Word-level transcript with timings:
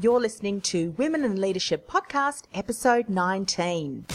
You're 0.00 0.20
listening 0.20 0.62
to 0.62 0.92
Women 0.92 1.22
in 1.22 1.38
Leadership 1.38 1.86
Podcast, 1.86 2.44
episode 2.54 3.10
19. 3.10 4.06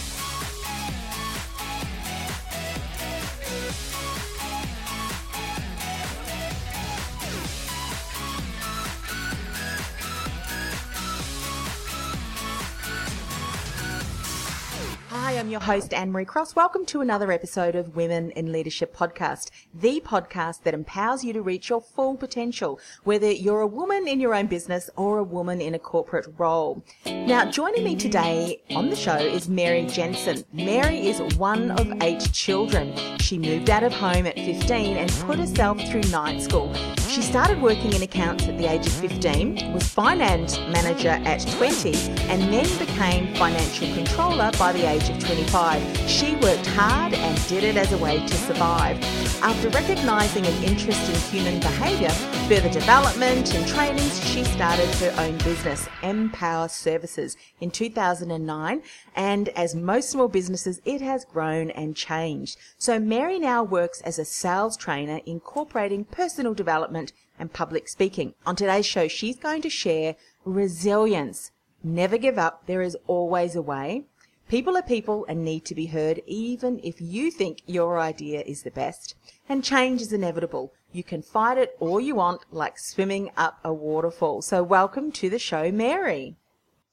Hi, 15.27 15.37
I'm 15.37 15.49
your 15.49 15.59
host, 15.59 15.93
Anne 15.93 16.13
Marie 16.13 16.23
Cross. 16.23 16.55
Welcome 16.55 16.85
to 16.85 17.01
another 17.01 17.33
episode 17.33 17.75
of 17.75 17.97
Women 17.97 18.31
in 18.31 18.53
Leadership 18.53 18.95
Podcast, 18.95 19.49
the 19.73 19.99
podcast 19.99 20.63
that 20.63 20.73
empowers 20.73 21.21
you 21.21 21.33
to 21.33 21.41
reach 21.41 21.67
your 21.67 21.81
full 21.81 22.15
potential, 22.15 22.79
whether 23.03 23.29
you're 23.29 23.59
a 23.59 23.67
woman 23.67 24.07
in 24.07 24.21
your 24.21 24.33
own 24.33 24.47
business 24.47 24.89
or 24.95 25.17
a 25.17 25.25
woman 25.25 25.59
in 25.59 25.75
a 25.75 25.79
corporate 25.79 26.33
role. 26.37 26.81
Now, 27.05 27.43
joining 27.51 27.83
me 27.83 27.97
today 27.97 28.63
on 28.69 28.89
the 28.89 28.95
show 28.95 29.17
is 29.17 29.49
Mary 29.49 29.85
Jensen. 29.85 30.45
Mary 30.53 31.09
is 31.09 31.19
one 31.35 31.71
of 31.71 31.91
eight 32.01 32.31
children. 32.31 32.95
She 33.19 33.37
moved 33.37 33.69
out 33.69 33.83
of 33.83 33.91
home 33.91 34.27
at 34.27 34.35
15 34.35 34.95
and 34.95 35.11
put 35.25 35.39
herself 35.39 35.81
through 35.89 36.03
night 36.03 36.41
school. 36.41 36.73
She 37.09 37.21
started 37.21 37.61
working 37.61 37.91
in 37.91 38.01
accounts 38.01 38.45
at 38.47 38.57
the 38.57 38.71
age 38.71 38.87
of 38.87 38.93
15, 38.93 39.73
was 39.73 39.89
finance 39.89 40.57
manager 40.71 41.09
at 41.09 41.45
20, 41.57 41.93
and 42.29 42.43
then 42.53 42.77
became 42.77 43.35
financial 43.35 43.93
controller 43.93 44.51
by 44.57 44.71
the 44.71 44.87
age 44.89 45.09
of 45.09 45.16
25. 45.19 46.09
She 46.09 46.35
worked 46.35 46.65
hard 46.67 47.13
and 47.13 47.47
did 47.47 47.63
it 47.63 47.77
as 47.77 47.91
a 47.91 47.97
way 47.97 48.19
to 48.25 48.33
survive. 48.33 48.97
After 49.41 49.69
recognising 49.69 50.45
an 50.45 50.63
interest 50.63 51.09
in 51.09 51.15
human 51.31 51.59
behaviour, 51.59 52.09
further 52.47 52.69
development 52.69 53.53
and 53.53 53.67
trainings, 53.67 54.23
she 54.27 54.43
started 54.43 54.87
her 54.95 55.13
own 55.19 55.37
business, 55.39 55.87
Empower 56.01 56.67
Services, 56.67 57.37
in 57.59 57.71
2009. 57.71 58.81
And 59.15 59.49
as 59.49 59.75
most 59.75 60.09
small 60.09 60.27
businesses, 60.27 60.81
it 60.85 61.01
has 61.01 61.25
grown 61.25 61.69
and 61.71 61.95
changed. 61.95 62.57
So 62.77 62.99
Mary 62.99 63.39
now 63.39 63.63
works 63.63 64.01
as 64.01 64.17
a 64.17 64.25
sales 64.25 64.77
trainer, 64.77 65.21
incorporating 65.25 66.05
personal 66.05 66.53
development 66.53 67.13
and 67.39 67.53
public 67.53 67.87
speaking. 67.87 68.33
On 68.45 68.55
today's 68.55 68.85
show, 68.85 69.07
she's 69.07 69.37
going 69.37 69.61
to 69.61 69.69
share 69.69 70.15
resilience. 70.45 71.51
Never 71.83 72.17
give 72.17 72.37
up. 72.37 72.65
There 72.65 72.81
is 72.81 72.97
always 73.05 73.55
a 73.55 73.61
way. 73.61 74.05
People 74.49 74.77
are 74.77 74.81
people 74.81 75.25
and 75.27 75.43
need 75.43 75.65
to 75.65 75.75
be 75.75 75.87
heard 75.87 76.21
even 76.25 76.79
if 76.81 77.01
you 77.01 77.31
think 77.31 77.61
your 77.65 77.99
idea 77.99 78.43
is 78.45 78.63
the 78.63 78.71
best. 78.71 79.13
And 79.49 79.61
change 79.61 79.99
is 80.01 80.13
inevitable. 80.13 80.71
You 80.93 81.03
can 81.03 81.21
fight 81.21 81.57
it 81.57 81.75
all 81.81 81.99
you 81.99 82.15
want, 82.15 82.45
like 82.49 82.79
swimming 82.79 83.29
up 83.35 83.59
a 83.65 83.73
waterfall. 83.73 84.41
So 84.41 84.63
welcome 84.63 85.11
to 85.13 85.29
the 85.29 85.37
show, 85.37 85.69
Mary. 85.69 86.37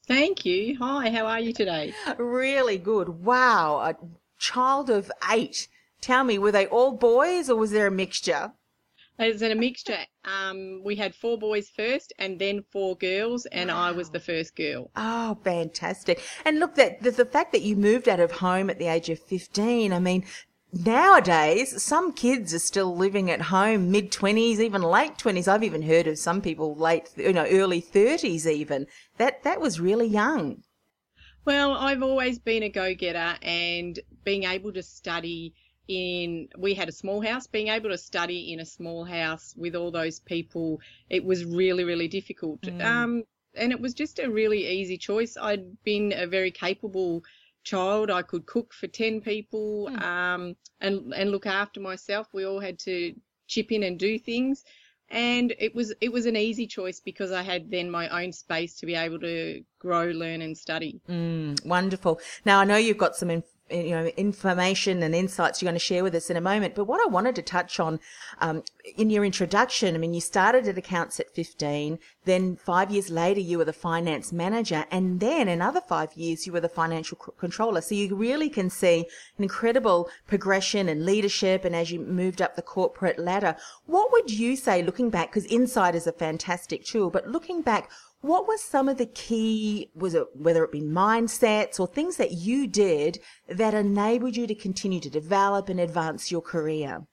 Thank 0.05 0.43
you. 0.43 0.77
Hi, 0.79 1.09
how 1.09 1.27
are 1.27 1.39
you 1.39 1.53
today? 1.53 1.93
Really 2.17 2.77
good. 2.77 3.23
Wow. 3.23 3.77
A 3.79 3.95
child 4.37 4.89
of 4.89 5.09
eight. 5.31 5.69
Tell 6.01 6.25
me, 6.25 6.37
were 6.37 6.51
they 6.51 6.67
all 6.67 6.91
boys 6.91 7.49
or 7.49 7.55
was 7.55 7.71
there 7.71 7.87
a 7.87 7.91
mixture? 7.91 8.51
It's 9.17 9.41
in 9.41 9.51
a 9.51 9.55
mixture. 9.55 9.99
Um, 10.25 10.81
we 10.83 10.95
had 10.95 11.15
four 11.15 11.37
boys 11.37 11.69
first, 11.69 12.11
and 12.19 12.37
then 12.37 12.65
four 12.71 12.97
girls, 12.97 13.45
and 13.45 13.69
wow. 13.69 13.83
I 13.83 13.91
was 13.91 14.09
the 14.09 14.19
first 14.19 14.55
girl. 14.55 14.91
Oh, 14.95 15.37
fantastic! 15.43 16.21
And 16.43 16.59
look, 16.59 16.75
that 16.75 17.01
the, 17.01 17.11
the 17.11 17.25
fact 17.25 17.53
that 17.53 17.61
you 17.61 17.77
moved 17.77 18.09
out 18.09 18.19
of 18.19 18.31
home 18.31 18.69
at 18.69 18.77
the 18.77 18.87
age 18.87 19.09
of 19.09 19.19
fifteen. 19.19 19.93
I 19.93 19.99
mean, 19.99 20.25
nowadays 20.73 21.81
some 21.81 22.11
kids 22.11 22.53
are 22.53 22.59
still 22.59 22.93
living 22.93 23.31
at 23.31 23.43
home, 23.43 23.89
mid 23.89 24.11
twenties, 24.11 24.59
even 24.59 24.81
late 24.81 25.17
twenties. 25.17 25.47
I've 25.47 25.63
even 25.63 25.83
heard 25.83 26.07
of 26.07 26.17
some 26.17 26.41
people 26.41 26.75
late, 26.75 27.09
you 27.15 27.31
know, 27.31 27.47
early 27.49 27.79
thirties. 27.79 28.45
Even 28.45 28.85
that 29.17 29.43
that 29.43 29.61
was 29.61 29.79
really 29.79 30.07
young. 30.07 30.63
Well, 31.45 31.73
I've 31.73 32.03
always 32.03 32.39
been 32.39 32.63
a 32.63 32.69
go-getter, 32.69 33.37
and 33.43 33.99
being 34.23 34.43
able 34.43 34.73
to 34.73 34.83
study 34.83 35.53
in 35.87 36.47
we 36.57 36.73
had 36.73 36.89
a 36.89 36.91
small 36.91 37.21
house 37.21 37.47
being 37.47 37.67
able 37.67 37.89
to 37.89 37.97
study 37.97 38.53
in 38.53 38.59
a 38.59 38.65
small 38.65 39.03
house 39.03 39.53
with 39.57 39.75
all 39.75 39.91
those 39.91 40.19
people 40.19 40.79
it 41.09 41.23
was 41.23 41.45
really 41.45 41.83
really 41.83 42.07
difficult 42.07 42.61
mm. 42.61 42.83
um, 42.83 43.23
and 43.53 43.71
it 43.71 43.79
was 43.79 43.93
just 43.93 44.19
a 44.19 44.29
really 44.29 44.67
easy 44.67 44.97
choice 44.97 45.37
i'd 45.41 45.83
been 45.83 46.13
a 46.15 46.25
very 46.25 46.51
capable 46.51 47.23
child 47.63 48.09
i 48.09 48.21
could 48.21 48.45
cook 48.45 48.73
for 48.73 48.87
10 48.87 49.21
people 49.21 49.89
mm. 49.91 50.01
um, 50.01 50.55
and 50.81 51.13
and 51.13 51.31
look 51.31 51.45
after 51.45 51.79
myself 51.79 52.27
we 52.33 52.45
all 52.45 52.59
had 52.59 52.79
to 52.79 53.13
chip 53.47 53.71
in 53.71 53.83
and 53.83 53.99
do 53.99 54.17
things 54.17 54.63
and 55.09 55.53
it 55.59 55.75
was 55.75 55.93
it 56.01 56.11
was 56.11 56.25
an 56.25 56.35
easy 56.35 56.65
choice 56.65 56.99
because 56.99 57.31
I 57.31 57.43
had 57.43 57.69
then 57.69 57.91
my 57.91 58.09
own 58.09 58.31
space 58.31 58.75
to 58.79 58.85
be 58.85 58.95
able 58.95 59.19
to 59.19 59.63
grow, 59.79 60.05
learn, 60.05 60.41
and 60.41 60.57
study. 60.57 60.99
Mm, 61.07 61.63
wonderful. 61.65 62.19
Now 62.43 62.59
I 62.59 62.65
know 62.65 62.77
you've 62.77 62.97
got 62.97 63.15
some 63.15 63.29
you 63.69 63.91
know 63.91 64.05
information 64.17 65.01
and 65.01 65.15
insights 65.15 65.61
you're 65.61 65.67
going 65.67 65.75
to 65.75 65.79
share 65.79 66.03
with 66.03 66.15
us 66.15 66.29
in 66.29 66.37
a 66.37 66.41
moment. 66.41 66.75
But 66.75 66.85
what 66.85 67.01
i 67.01 67.09
wanted 67.09 67.35
to 67.35 67.41
touch 67.41 67.79
on 67.79 67.99
um, 68.39 68.63
in 68.97 69.09
your 69.09 69.25
introduction 69.25 69.95
i 69.95 69.97
mean 69.97 70.13
you 70.13 70.21
started 70.21 70.67
at 70.67 70.77
accounts 70.77 71.19
at 71.19 71.33
15 71.33 71.99
then 72.25 72.55
five 72.55 72.91
years 72.91 73.09
later 73.09 73.39
you 73.39 73.57
were 73.57 73.65
the 73.65 73.73
finance 73.73 74.31
manager 74.33 74.85
and 74.91 75.19
then 75.19 75.47
another 75.47 75.81
five 75.81 76.13
years 76.15 76.45
you 76.45 76.53
were 76.53 76.59
the 76.59 76.69
financial 76.69 77.17
controller. 77.17 77.81
So 77.81 77.95
you 77.95 78.15
really 78.15 78.49
can 78.49 78.69
see 78.69 79.07
an 79.37 79.43
incredible 79.43 80.09
progression 80.27 80.89
and 80.89 81.05
leadership 81.05 81.63
and 81.63 81.75
as 81.75 81.91
you 81.91 81.99
moved 81.99 82.41
up 82.41 82.55
the 82.55 82.61
corporate 82.61 83.19
ladder. 83.19 83.55
What 83.85 84.11
would 84.11 84.31
you 84.31 84.55
say 84.55 84.83
looking 84.83 85.09
back 85.09 85.31
because 85.31 85.45
insight 85.45 85.95
is 85.95 86.07
a 86.07 86.11
fantastic 86.11 86.83
tool 86.83 87.09
but 87.09 87.27
looking 87.27 87.61
back 87.61 87.89
what 88.25 88.47
were 88.47 88.57
some 88.57 88.89
of 88.89 88.97
the 88.97 89.05
key 89.05 89.89
was 89.93 90.15
it 90.15 90.25
whether 90.33 90.63
it 90.63 90.71
be 90.71 90.81
mindsets 90.81 91.79
or 91.79 91.87
things 91.87 92.17
that 92.17 92.31
you 92.31 92.65
did 92.67 93.19
that 93.47 93.73
enabled 93.73 94.35
you 94.35 94.47
to 94.47 94.55
continue 94.55 94.99
to 94.99 95.09
develop 95.09 95.69
and 95.69 95.79
advance 95.79 96.31
your 96.31 96.41
career 96.41 97.03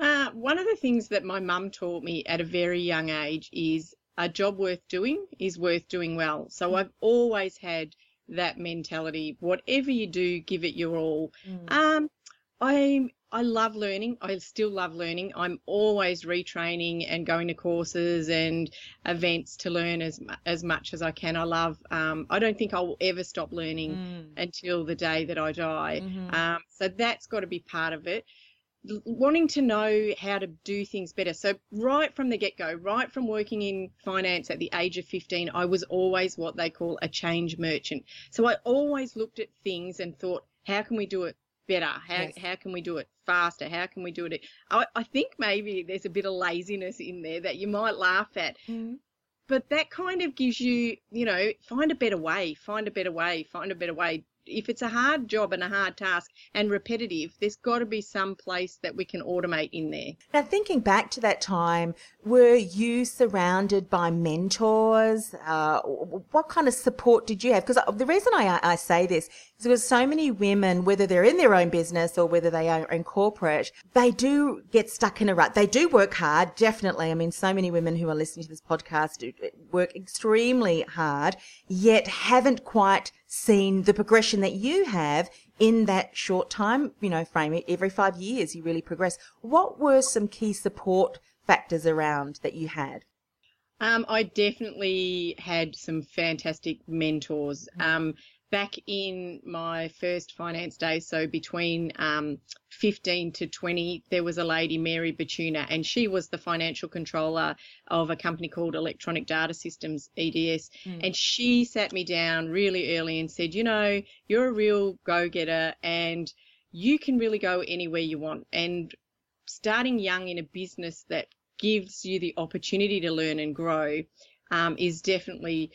uh, 0.00 0.30
one 0.32 0.58
of 0.58 0.66
the 0.66 0.76
things 0.76 1.08
that 1.08 1.24
my 1.24 1.40
mum 1.40 1.70
taught 1.70 2.04
me 2.04 2.22
at 2.26 2.40
a 2.40 2.44
very 2.44 2.80
young 2.80 3.08
age 3.08 3.48
is 3.52 3.94
a 4.18 4.28
job 4.28 4.58
worth 4.58 4.86
doing 4.88 5.24
is 5.38 5.58
worth 5.58 5.88
doing 5.88 6.16
well 6.16 6.46
so 6.50 6.70
mm. 6.70 6.78
i've 6.78 6.92
always 7.00 7.56
had 7.56 7.94
that 8.28 8.58
mentality 8.58 9.36
whatever 9.40 9.90
you 9.90 10.06
do 10.06 10.38
give 10.40 10.64
it 10.64 10.74
your 10.74 10.96
all 10.96 11.32
mm. 11.48 11.72
um, 11.72 12.10
i'm 12.60 13.10
I 13.30 13.42
love 13.42 13.76
learning. 13.76 14.16
I 14.22 14.38
still 14.38 14.70
love 14.70 14.94
learning. 14.94 15.32
I'm 15.36 15.60
always 15.66 16.24
retraining 16.24 17.04
and 17.08 17.26
going 17.26 17.48
to 17.48 17.54
courses 17.54 18.30
and 18.30 18.70
events 19.04 19.58
to 19.58 19.70
learn 19.70 20.00
as 20.00 20.18
as 20.46 20.64
much 20.64 20.94
as 20.94 21.02
I 21.02 21.10
can. 21.10 21.36
I 21.36 21.42
love. 21.42 21.78
Um, 21.90 22.26
I 22.30 22.38
don't 22.38 22.56
think 22.56 22.72
I'll 22.72 22.96
ever 23.00 23.22
stop 23.22 23.52
learning 23.52 23.96
mm. 23.96 24.42
until 24.42 24.84
the 24.84 24.94
day 24.94 25.26
that 25.26 25.36
I 25.36 25.52
die. 25.52 26.00
Mm-hmm. 26.02 26.34
Um, 26.34 26.62
so 26.70 26.88
that's 26.88 27.26
got 27.26 27.40
to 27.40 27.46
be 27.46 27.60
part 27.60 27.92
of 27.92 28.06
it. 28.06 28.24
Wanting 29.04 29.48
to 29.48 29.62
know 29.62 30.14
how 30.18 30.38
to 30.38 30.46
do 30.46 30.86
things 30.86 31.12
better. 31.12 31.34
So 31.34 31.54
right 31.70 32.14
from 32.14 32.30
the 32.30 32.38
get 32.38 32.56
go, 32.56 32.72
right 32.72 33.12
from 33.12 33.26
working 33.26 33.60
in 33.60 33.90
finance 34.04 34.50
at 34.50 34.58
the 34.58 34.70
age 34.72 34.96
of 34.96 35.04
15, 35.04 35.50
I 35.52 35.66
was 35.66 35.82
always 35.82 36.38
what 36.38 36.56
they 36.56 36.70
call 36.70 36.98
a 37.02 37.08
change 37.08 37.58
merchant. 37.58 38.04
So 38.30 38.48
I 38.48 38.54
always 38.64 39.16
looked 39.16 39.38
at 39.38 39.48
things 39.64 40.00
and 40.00 40.18
thought, 40.18 40.44
how 40.64 40.80
can 40.82 40.96
we 40.96 41.04
do 41.04 41.24
it 41.24 41.36
better? 41.66 41.86
How 41.86 42.22
yes. 42.22 42.38
how 42.38 42.54
can 42.54 42.72
we 42.72 42.80
do 42.80 42.96
it 42.96 43.08
faster? 43.28 43.68
How 43.68 43.86
can 43.86 44.02
we 44.02 44.10
do 44.10 44.24
it? 44.24 44.40
I, 44.70 44.86
I 44.96 45.02
think 45.02 45.32
maybe 45.38 45.84
there's 45.86 46.06
a 46.06 46.10
bit 46.10 46.24
of 46.24 46.32
laziness 46.32 46.98
in 46.98 47.22
there 47.22 47.40
that 47.42 47.56
you 47.56 47.68
might 47.68 47.96
laugh 47.96 48.30
at. 48.36 48.56
Mm. 48.66 48.96
But 49.48 49.68
that 49.70 49.90
kind 49.90 50.22
of 50.22 50.34
gives 50.34 50.60
you, 50.60 50.96
you 51.10 51.24
know, 51.24 51.50
find 51.62 51.90
a 51.92 51.94
better 51.94 52.18
way, 52.18 52.54
find 52.54 52.88
a 52.88 52.90
better 52.90 53.12
way, 53.12 53.44
find 53.44 53.70
a 53.70 53.74
better 53.74 53.94
way. 53.94 54.24
If 54.44 54.70
it's 54.70 54.82
a 54.82 54.88
hard 54.88 55.28
job 55.28 55.52
and 55.52 55.62
a 55.62 55.68
hard 55.68 55.96
task 55.96 56.30
and 56.54 56.70
repetitive, 56.70 57.34
there's 57.38 57.56
got 57.56 57.80
to 57.80 57.86
be 57.86 58.00
some 58.00 58.34
place 58.34 58.78
that 58.82 58.96
we 58.96 59.04
can 59.04 59.20
automate 59.22 59.70
in 59.72 59.90
there. 59.90 60.12
Now, 60.32 60.42
thinking 60.42 60.80
back 60.80 61.10
to 61.12 61.20
that 61.20 61.42
time, 61.42 61.94
were 62.28 62.54
you 62.54 63.04
surrounded 63.04 63.88
by 63.88 64.10
mentors? 64.10 65.34
Uh, 65.46 65.80
what 65.80 66.48
kind 66.48 66.68
of 66.68 66.74
support 66.74 67.26
did 67.26 67.42
you 67.42 67.52
have? 67.52 67.64
Because 67.66 67.82
the 67.96 68.06
reason 68.06 68.32
I, 68.34 68.60
I 68.62 68.76
say 68.76 69.06
this 69.06 69.26
is 69.26 69.64
because 69.64 69.86
so 69.86 70.06
many 70.06 70.30
women, 70.30 70.84
whether 70.84 71.06
they're 71.06 71.24
in 71.24 71.38
their 71.38 71.54
own 71.54 71.70
business 71.70 72.18
or 72.18 72.26
whether 72.26 72.50
they 72.50 72.68
are 72.68 72.84
in 72.90 73.04
corporate, 73.04 73.72
they 73.94 74.10
do 74.10 74.62
get 74.70 74.90
stuck 74.90 75.20
in 75.20 75.28
a 75.28 75.34
rut. 75.34 75.54
They 75.54 75.66
do 75.66 75.88
work 75.88 76.14
hard, 76.14 76.54
definitely. 76.54 77.10
I 77.10 77.14
mean, 77.14 77.32
so 77.32 77.52
many 77.54 77.70
women 77.70 77.96
who 77.96 78.08
are 78.08 78.14
listening 78.14 78.44
to 78.44 78.50
this 78.50 78.60
podcast 78.60 79.32
work 79.72 79.96
extremely 79.96 80.82
hard, 80.82 81.36
yet 81.66 82.06
haven't 82.06 82.64
quite 82.64 83.10
seen 83.26 83.82
the 83.82 83.94
progression 83.94 84.40
that 84.40 84.52
you 84.52 84.84
have 84.84 85.30
in 85.58 85.86
that 85.86 86.16
short 86.16 86.50
time, 86.50 86.92
you 87.00 87.10
know, 87.10 87.24
frame. 87.24 87.62
Every 87.68 87.90
five 87.90 88.16
years, 88.16 88.54
you 88.54 88.62
really 88.62 88.82
progress. 88.82 89.18
What 89.40 89.78
were 89.78 90.02
some 90.02 90.28
key 90.28 90.52
support 90.52 91.18
factors 91.48 91.86
around 91.86 92.38
that 92.42 92.54
you 92.54 92.68
had? 92.68 93.04
Um, 93.80 94.04
I 94.08 94.24
definitely 94.24 95.34
had 95.38 95.74
some 95.74 96.02
fantastic 96.02 96.78
mentors. 96.86 97.68
Mm. 97.78 97.84
Um, 97.84 98.14
back 98.50 98.74
in 98.86 99.40
my 99.44 99.88
first 99.88 100.32
finance 100.32 100.76
day, 100.76 101.00
so 101.00 101.26
between 101.26 101.92
um, 101.96 102.38
15 102.70 103.32
to 103.32 103.46
20, 103.46 104.04
there 104.10 104.24
was 104.24 104.38
a 104.38 104.44
lady, 104.44 104.78
Mary 104.78 105.12
Batuna, 105.12 105.66
and 105.70 105.84
she 105.84 106.08
was 106.08 106.28
the 106.28 106.38
financial 106.38 106.88
controller 106.88 107.56
of 107.88 108.10
a 108.10 108.16
company 108.16 108.48
called 108.48 108.74
Electronic 108.74 109.26
Data 109.26 109.54
Systems, 109.54 110.10
EDS. 110.16 110.70
Mm. 110.84 111.00
And 111.04 111.16
she 111.16 111.64
sat 111.64 111.92
me 111.92 112.04
down 112.04 112.48
really 112.48 112.98
early 112.98 113.20
and 113.20 113.30
said, 113.30 113.54
You 113.54 113.64
know, 113.64 114.02
you're 114.26 114.48
a 114.48 114.52
real 114.52 114.98
go 115.04 115.28
getter 115.28 115.74
and 115.82 116.32
you 116.72 116.98
can 116.98 117.18
really 117.18 117.38
go 117.38 117.62
anywhere 117.66 118.02
you 118.02 118.18
want. 118.18 118.46
And 118.52 118.94
starting 119.46 119.98
young 119.98 120.28
in 120.28 120.38
a 120.38 120.42
business 120.42 121.04
that 121.08 121.26
gives 121.58 122.04
you 122.04 122.18
the 122.18 122.34
opportunity 122.36 123.00
to 123.00 123.10
learn 123.10 123.38
and 123.38 123.54
grow 123.54 124.02
um, 124.50 124.76
is 124.78 125.02
definitely 125.02 125.72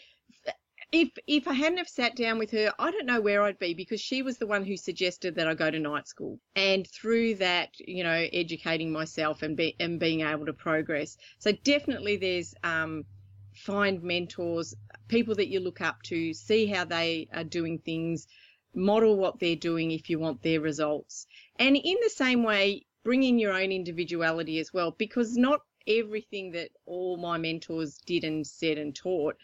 if 0.94 1.10
if 1.26 1.48
I 1.48 1.54
hadn't 1.54 1.80
have 1.80 1.90
sat 1.90 2.16
down 2.16 2.38
with 2.38 2.52
her, 2.52 2.72
I 2.78 2.92
don't 2.92 3.08
know 3.08 3.20
where 3.20 3.42
I'd 3.42 3.58
be 3.58 3.74
because 3.74 4.00
she 4.00 4.22
was 4.22 4.38
the 4.38 4.46
one 4.46 4.64
who 4.64 4.78
suggested 4.78 5.36
that 5.36 5.48
I 5.48 5.56
go 5.56 5.72
to 5.72 5.80
night 5.80 6.08
school. 6.08 6.40
And 6.56 6.88
through 6.88 7.36
that, 7.36 7.70
you 7.80 8.04
know, 8.04 8.28
educating 8.32 8.92
myself 8.92 9.42
and 9.42 9.58
be 9.58 9.76
and 9.80 10.00
being 10.00 10.22
able 10.22 10.46
to 10.46 10.54
progress. 10.54 11.18
So 11.40 11.52
definitely 11.52 12.18
there's 12.18 12.54
um, 12.64 13.06
find 13.56 14.04
mentors, 14.04 14.76
people 15.08 15.36
that 15.36 15.48
you 15.48 15.60
look 15.60 15.82
up 15.82 16.02
to, 16.04 16.32
see 16.34 16.68
how 16.68 16.86
they 16.86 17.28
are 17.34 17.44
doing 17.44 17.80
things, 17.80 18.28
model 18.76 19.18
what 19.18 19.40
they're 19.40 19.56
doing 19.56 19.92
if 19.92 20.12
you 20.12 20.20
want 20.20 20.44
their 20.44 20.62
results. 20.62 21.26
And 21.58 21.76
in 21.76 21.98
the 22.04 22.10
same 22.10 22.44
way, 22.44 22.86
bring 23.04 23.24
in 23.24 23.40
your 23.40 23.54
own 23.54 23.72
individuality 23.72 24.60
as 24.60 24.72
well, 24.72 24.92
because 24.92 25.36
not 25.36 25.62
everything 25.88 26.52
that 26.52 26.70
all 26.86 27.18
my 27.18 27.38
mentors 27.38 27.98
did 28.06 28.24
and 28.24 28.46
said 28.46 28.78
and 28.78 28.96
taught 28.96 29.36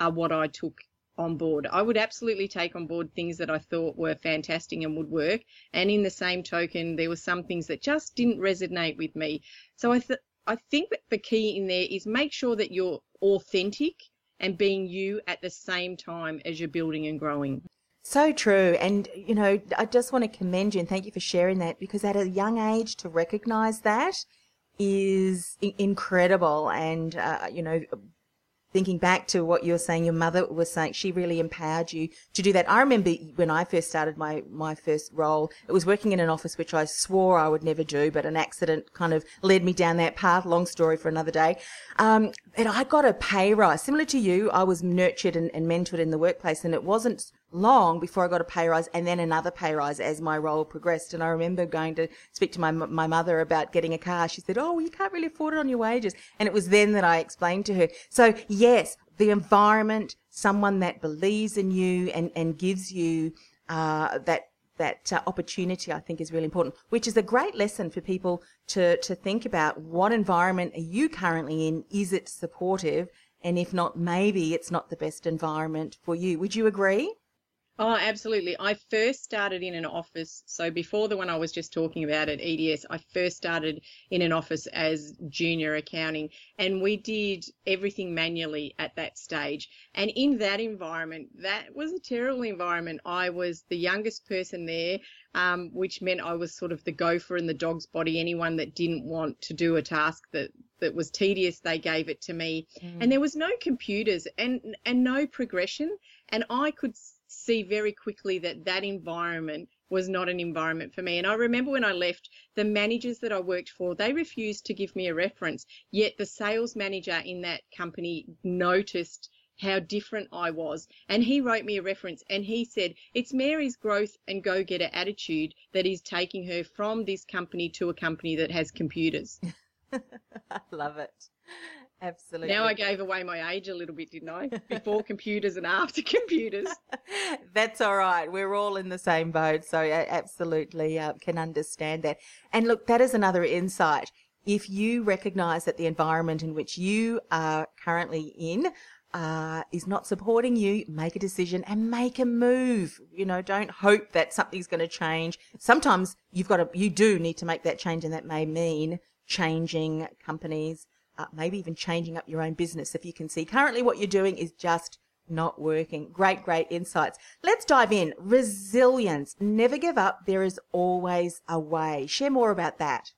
are 0.00 0.10
what 0.10 0.32
I 0.32 0.46
took 0.48 0.80
on 1.16 1.36
board. 1.36 1.66
I 1.70 1.82
would 1.82 1.96
absolutely 1.96 2.48
take 2.48 2.74
on 2.74 2.86
board 2.86 3.14
things 3.14 3.38
that 3.38 3.50
I 3.50 3.58
thought 3.58 3.96
were 3.96 4.16
fantastic 4.16 4.82
and 4.82 4.96
would 4.96 5.10
work. 5.10 5.42
And 5.72 5.90
in 5.90 6.02
the 6.02 6.10
same 6.10 6.42
token, 6.42 6.96
there 6.96 7.08
were 7.08 7.16
some 7.16 7.44
things 7.44 7.66
that 7.68 7.82
just 7.82 8.16
didn't 8.16 8.38
resonate 8.40 8.96
with 8.96 9.14
me. 9.14 9.42
So 9.76 9.92
I, 9.92 10.00
th- 10.00 10.20
I 10.46 10.56
think 10.70 10.90
that 10.90 11.02
the 11.10 11.18
key 11.18 11.56
in 11.56 11.66
there 11.66 11.86
is 11.88 12.06
make 12.06 12.32
sure 12.32 12.56
that 12.56 12.72
you're 12.72 13.00
authentic 13.22 13.94
and 14.40 14.58
being 14.58 14.86
you 14.86 15.20
at 15.28 15.40
the 15.40 15.50
same 15.50 15.96
time 15.96 16.40
as 16.44 16.58
you're 16.58 16.68
building 16.68 17.06
and 17.06 17.18
growing. 17.18 17.62
So 18.02 18.32
true. 18.32 18.76
And, 18.80 19.08
you 19.14 19.34
know, 19.34 19.60
I 19.78 19.86
just 19.86 20.12
want 20.12 20.30
to 20.30 20.38
commend 20.38 20.74
you 20.74 20.80
and 20.80 20.88
thank 20.88 21.06
you 21.06 21.12
for 21.12 21.20
sharing 21.20 21.58
that 21.60 21.78
because 21.78 22.04
at 22.04 22.16
a 22.16 22.28
young 22.28 22.58
age 22.58 22.96
to 22.96 23.08
recognize 23.08 23.80
that 23.80 24.26
is 24.78 25.56
incredible. 25.60 26.70
And, 26.70 27.16
uh, 27.16 27.46
you 27.52 27.62
know, 27.62 27.82
thinking 28.74 28.98
back 28.98 29.28
to 29.28 29.44
what 29.44 29.62
you 29.62 29.72
were 29.72 29.78
saying, 29.78 30.04
your 30.04 30.12
mother 30.12 30.44
was 30.46 30.70
saying 30.70 30.92
she 30.92 31.12
really 31.12 31.38
empowered 31.38 31.92
you 31.92 32.08
to 32.32 32.42
do 32.42 32.52
that. 32.52 32.68
I 32.68 32.80
remember 32.80 33.12
when 33.36 33.48
I 33.48 33.64
first 33.64 33.88
started 33.88 34.18
my, 34.18 34.42
my 34.50 34.74
first 34.74 35.12
role, 35.14 35.52
it 35.68 35.72
was 35.72 35.86
working 35.86 36.10
in 36.10 36.18
an 36.18 36.28
office 36.28 36.58
which 36.58 36.74
I 36.74 36.84
swore 36.84 37.38
I 37.38 37.46
would 37.46 37.62
never 37.62 37.84
do, 37.84 38.10
but 38.10 38.26
an 38.26 38.36
accident 38.36 38.92
kind 38.92 39.14
of 39.14 39.24
led 39.42 39.62
me 39.62 39.72
down 39.72 39.96
that 39.98 40.16
path. 40.16 40.44
Long 40.44 40.66
story 40.66 40.96
for 40.96 41.08
another 41.08 41.30
day. 41.30 41.58
Um, 42.00 42.32
and 42.56 42.66
I 42.66 42.82
got 42.82 43.04
a 43.04 43.14
pay 43.14 43.54
rise. 43.54 43.82
Similar 43.82 44.06
to 44.06 44.18
you, 44.18 44.50
I 44.50 44.64
was 44.64 44.82
nurtured 44.82 45.36
and, 45.36 45.54
and 45.54 45.66
mentored 45.66 46.00
in 46.00 46.10
the 46.10 46.18
workplace 46.18 46.64
and 46.64 46.74
it 46.74 46.82
wasn't 46.82 47.30
long 47.54 48.00
before 48.00 48.24
I 48.24 48.28
got 48.28 48.40
a 48.40 48.44
pay 48.44 48.68
rise 48.68 48.88
and 48.88 49.06
then 49.06 49.20
another 49.20 49.50
pay 49.50 49.74
rise 49.74 50.00
as 50.00 50.20
my 50.20 50.36
role 50.36 50.64
progressed. 50.64 51.14
And 51.14 51.22
I 51.22 51.28
remember 51.28 51.64
going 51.64 51.94
to 51.94 52.08
speak 52.32 52.52
to 52.52 52.60
my, 52.60 52.70
my 52.70 53.06
mother 53.06 53.40
about 53.40 53.72
getting 53.72 53.94
a 53.94 53.98
car. 53.98 54.28
She 54.28 54.40
said, 54.40 54.58
Oh, 54.58 54.74
well, 54.74 54.80
you 54.80 54.90
can't 54.90 55.12
really 55.12 55.28
afford 55.28 55.54
it 55.54 55.58
on 55.58 55.68
your 55.68 55.78
wages. 55.78 56.14
And 56.38 56.46
it 56.46 56.52
was 56.52 56.68
then 56.68 56.92
that 56.92 57.04
I 57.04 57.18
explained 57.18 57.66
to 57.66 57.74
her. 57.74 57.88
So 58.10 58.34
yes, 58.48 58.96
the 59.16 59.30
environment, 59.30 60.16
someone 60.30 60.80
that 60.80 61.00
believes 61.00 61.56
in 61.56 61.70
you 61.70 62.08
and, 62.08 62.30
and 62.34 62.58
gives 62.58 62.92
you, 62.92 63.32
uh, 63.68 64.18
that 64.18 64.48
that 64.76 65.12
uh, 65.12 65.20
opportunity 65.26 65.92
I 65.92 66.00
think 66.00 66.20
is 66.20 66.32
really 66.32 66.46
important, 66.46 66.74
which 66.88 67.06
is 67.06 67.16
a 67.16 67.22
great 67.22 67.54
lesson 67.54 67.90
for 67.90 68.00
people 68.00 68.42
to, 68.68 68.96
to 68.96 69.14
think 69.14 69.46
about 69.46 69.80
what 69.80 70.10
environment 70.12 70.74
are 70.74 70.80
you 70.80 71.08
currently 71.08 71.68
in? 71.68 71.84
Is 71.92 72.12
it 72.12 72.28
supportive? 72.28 73.08
And 73.42 73.58
if 73.58 73.72
not, 73.72 73.96
maybe 73.96 74.54
it's 74.54 74.70
not 74.70 74.90
the 74.90 74.96
best 74.96 75.26
environment 75.26 75.98
for 76.02 76.16
you. 76.16 76.38
Would 76.38 76.56
you 76.56 76.66
agree? 76.66 77.14
Oh, 77.76 77.96
absolutely. 77.96 78.54
I 78.60 78.74
first 78.88 79.24
started 79.24 79.64
in 79.64 79.74
an 79.74 79.84
office. 79.84 80.44
So 80.46 80.70
before 80.70 81.08
the 81.08 81.16
one 81.16 81.28
I 81.28 81.36
was 81.36 81.50
just 81.50 81.72
talking 81.72 82.04
about 82.04 82.28
at 82.28 82.38
EDS, 82.40 82.86
I 82.88 82.98
first 82.98 83.36
started 83.36 83.82
in 84.12 84.22
an 84.22 84.30
office 84.32 84.68
as 84.68 85.18
junior 85.28 85.74
accounting 85.74 86.28
and 86.58 86.80
we 86.80 86.96
did 86.96 87.44
everything 87.66 88.14
manually 88.14 88.76
at 88.78 88.94
that 88.94 89.18
stage. 89.18 89.68
And 89.94 90.12
in 90.14 90.38
that 90.38 90.60
environment, 90.60 91.30
that 91.42 91.74
was 91.74 91.92
a 91.92 91.98
terrible 91.98 92.42
environment. 92.42 93.00
I 93.04 93.30
was 93.30 93.64
the 93.68 93.76
youngest 93.76 94.28
person 94.28 94.66
there, 94.66 95.00
um, 95.34 95.70
which 95.72 96.00
meant 96.00 96.20
I 96.20 96.34
was 96.34 96.54
sort 96.54 96.70
of 96.70 96.84
the 96.84 96.92
gopher 96.92 97.36
in 97.36 97.46
the 97.48 97.54
dog's 97.54 97.86
body. 97.86 98.20
Anyone 98.20 98.54
that 98.56 98.76
didn't 98.76 99.04
want 99.04 99.40
to 99.42 99.52
do 99.52 99.76
a 99.76 99.82
task 99.82 100.22
that 100.30 100.52
that 100.80 100.94
was 100.94 101.10
tedious, 101.10 101.60
they 101.60 101.78
gave 101.78 102.08
it 102.08 102.20
to 102.20 102.34
me. 102.34 102.68
Mm. 102.82 102.98
And 103.00 103.12
there 103.12 103.20
was 103.20 103.34
no 103.34 103.50
computers 103.60 104.28
and 104.38 104.76
and 104.84 105.02
no 105.02 105.26
progression. 105.26 105.96
And 106.28 106.44
I 106.50 106.70
could 106.70 106.94
see 107.34 107.62
very 107.62 107.92
quickly 107.92 108.38
that 108.38 108.64
that 108.64 108.84
environment 108.84 109.68
was 109.90 110.08
not 110.08 110.28
an 110.28 110.40
environment 110.40 110.94
for 110.94 111.02
me. 111.02 111.18
And 111.18 111.26
I 111.26 111.34
remember 111.34 111.72
when 111.72 111.84
I 111.84 111.92
left, 111.92 112.30
the 112.54 112.64
managers 112.64 113.18
that 113.20 113.32
I 113.32 113.40
worked 113.40 113.70
for, 113.70 113.94
they 113.94 114.12
refused 114.12 114.66
to 114.66 114.74
give 114.74 114.94
me 114.96 115.08
a 115.08 115.14
reference. 115.14 115.66
Yet 115.90 116.16
the 116.16 116.26
sales 116.26 116.74
manager 116.74 117.20
in 117.24 117.40
that 117.42 117.62
company 117.76 118.26
noticed 118.42 119.30
how 119.60 119.78
different 119.78 120.28
I 120.32 120.50
was. 120.50 120.88
And 121.08 121.22
he 121.22 121.40
wrote 121.40 121.64
me 121.64 121.78
a 121.78 121.82
reference 121.82 122.22
and 122.28 122.44
he 122.44 122.64
said, 122.64 122.94
It's 123.14 123.32
Mary's 123.32 123.76
growth 123.76 124.16
and 124.26 124.42
go 124.42 124.64
getter 124.64 124.90
attitude 124.92 125.54
that 125.72 125.86
is 125.86 126.02
taking 126.02 126.46
her 126.46 126.64
from 126.64 127.04
this 127.04 127.24
company 127.24 127.68
to 127.70 127.90
a 127.90 127.94
company 127.94 128.36
that 128.36 128.50
has 128.50 128.70
computers. 128.70 129.40
I 129.92 130.60
love 130.72 130.98
it. 130.98 131.28
Absolutely. 132.04 132.48
Now 132.48 132.64
I 132.64 132.74
gave 132.74 133.00
away 133.00 133.22
my 133.22 133.52
age 133.52 133.68
a 133.68 133.74
little 133.74 133.94
bit, 133.94 134.10
didn't 134.10 134.28
I? 134.28 134.50
Before 134.68 135.02
computers 135.12 135.56
and 135.56 135.66
after 135.66 136.02
computers. 136.02 136.68
That's 137.54 137.80
all 137.80 137.96
right. 137.96 138.30
We're 138.30 138.52
all 138.52 138.76
in 138.76 138.90
the 138.90 138.98
same 138.98 139.30
boat. 139.30 139.64
So 139.64 139.78
I 139.78 140.06
absolutely 140.08 140.98
uh, 140.98 141.14
can 141.14 141.38
understand 141.38 142.02
that. 142.02 142.18
And 142.52 142.68
look, 142.68 142.86
that 142.88 143.00
is 143.00 143.14
another 143.14 143.42
insight. 143.42 144.12
If 144.44 144.68
you 144.68 145.02
recognize 145.02 145.64
that 145.64 145.78
the 145.78 145.86
environment 145.86 146.42
in 146.42 146.52
which 146.52 146.76
you 146.76 147.20
are 147.30 147.68
currently 147.82 148.34
in 148.38 148.70
uh, 149.14 149.62
is 149.72 149.86
not 149.86 150.06
supporting 150.06 150.56
you, 150.56 150.84
make 150.88 151.16
a 151.16 151.20
decision 151.20 151.64
and 151.64 151.90
make 151.90 152.18
a 152.18 152.26
move. 152.26 153.00
You 153.10 153.24
know, 153.24 153.40
don't 153.40 153.70
hope 153.70 154.12
that 154.12 154.34
something's 154.34 154.66
going 154.66 154.80
to 154.80 154.88
change. 154.88 155.38
Sometimes 155.58 156.16
you've 156.32 156.48
got 156.48 156.58
to, 156.58 156.68
you 156.78 156.90
do 156.90 157.18
need 157.18 157.38
to 157.38 157.46
make 157.46 157.62
that 157.62 157.78
change 157.78 158.04
and 158.04 158.12
that 158.12 158.26
may 158.26 158.44
mean 158.44 158.98
changing 159.26 160.06
companies, 160.22 160.86
uh, 161.18 161.26
maybe 161.32 161.58
even 161.58 161.74
changing 161.74 162.16
up 162.16 162.28
your 162.28 162.42
own 162.42 162.54
business 162.54 162.94
if 162.94 163.04
you 163.04 163.12
can 163.12 163.28
see 163.28 163.44
currently 163.44 163.82
what 163.82 163.98
you're 163.98 164.06
doing 164.06 164.36
is 164.36 164.52
just 164.52 164.98
not 165.28 165.60
working. 165.60 166.10
Great, 166.12 166.42
great 166.42 166.66
insights. 166.70 167.18
Let's 167.42 167.64
dive 167.64 167.92
in. 167.92 168.14
Resilience. 168.18 169.36
Never 169.40 169.78
give 169.78 169.96
up. 169.96 170.26
There 170.26 170.42
is 170.42 170.60
always 170.72 171.40
a 171.48 171.58
way. 171.58 172.06
Share 172.06 172.30
more 172.30 172.50
about 172.50 172.78
that. 172.78 173.12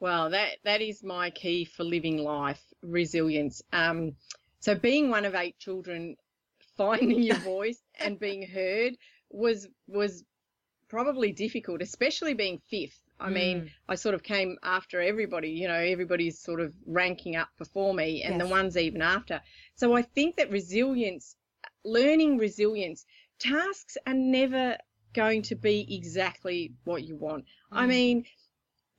Well, 0.00 0.30
that 0.30 0.58
that 0.64 0.80
is 0.80 1.02
my 1.02 1.30
key 1.30 1.64
for 1.64 1.82
living 1.82 2.18
life. 2.18 2.62
Resilience. 2.82 3.62
Um, 3.72 4.14
so 4.60 4.74
being 4.74 5.10
one 5.10 5.24
of 5.24 5.34
eight 5.34 5.58
children, 5.58 6.16
finding 6.76 7.22
your 7.22 7.36
voice 7.56 7.82
and 7.98 8.18
being 8.18 8.46
heard 8.46 8.94
was 9.30 9.66
was 9.88 10.24
probably 10.88 11.32
difficult, 11.32 11.82
especially 11.82 12.34
being 12.34 12.60
fifth. 12.70 13.00
I 13.20 13.30
mean, 13.30 13.62
mm. 13.62 13.70
I 13.88 13.96
sort 13.96 14.14
of 14.14 14.22
came 14.22 14.58
after 14.62 15.00
everybody, 15.00 15.50
you 15.50 15.66
know, 15.66 15.74
everybody's 15.74 16.38
sort 16.38 16.60
of 16.60 16.72
ranking 16.86 17.36
up 17.36 17.48
before 17.58 17.92
me 17.92 18.22
and 18.22 18.36
yes. 18.36 18.42
the 18.42 18.48
ones 18.48 18.76
even 18.76 19.02
after. 19.02 19.40
So 19.74 19.96
I 19.96 20.02
think 20.02 20.36
that 20.36 20.50
resilience, 20.50 21.36
learning 21.84 22.38
resilience, 22.38 23.04
tasks 23.38 23.96
are 24.06 24.14
never 24.14 24.76
going 25.14 25.42
to 25.42 25.56
be 25.56 25.96
exactly 25.96 26.74
what 26.84 27.02
you 27.02 27.16
want. 27.16 27.44
Mm. 27.72 27.78
I 27.78 27.86
mean, 27.86 28.24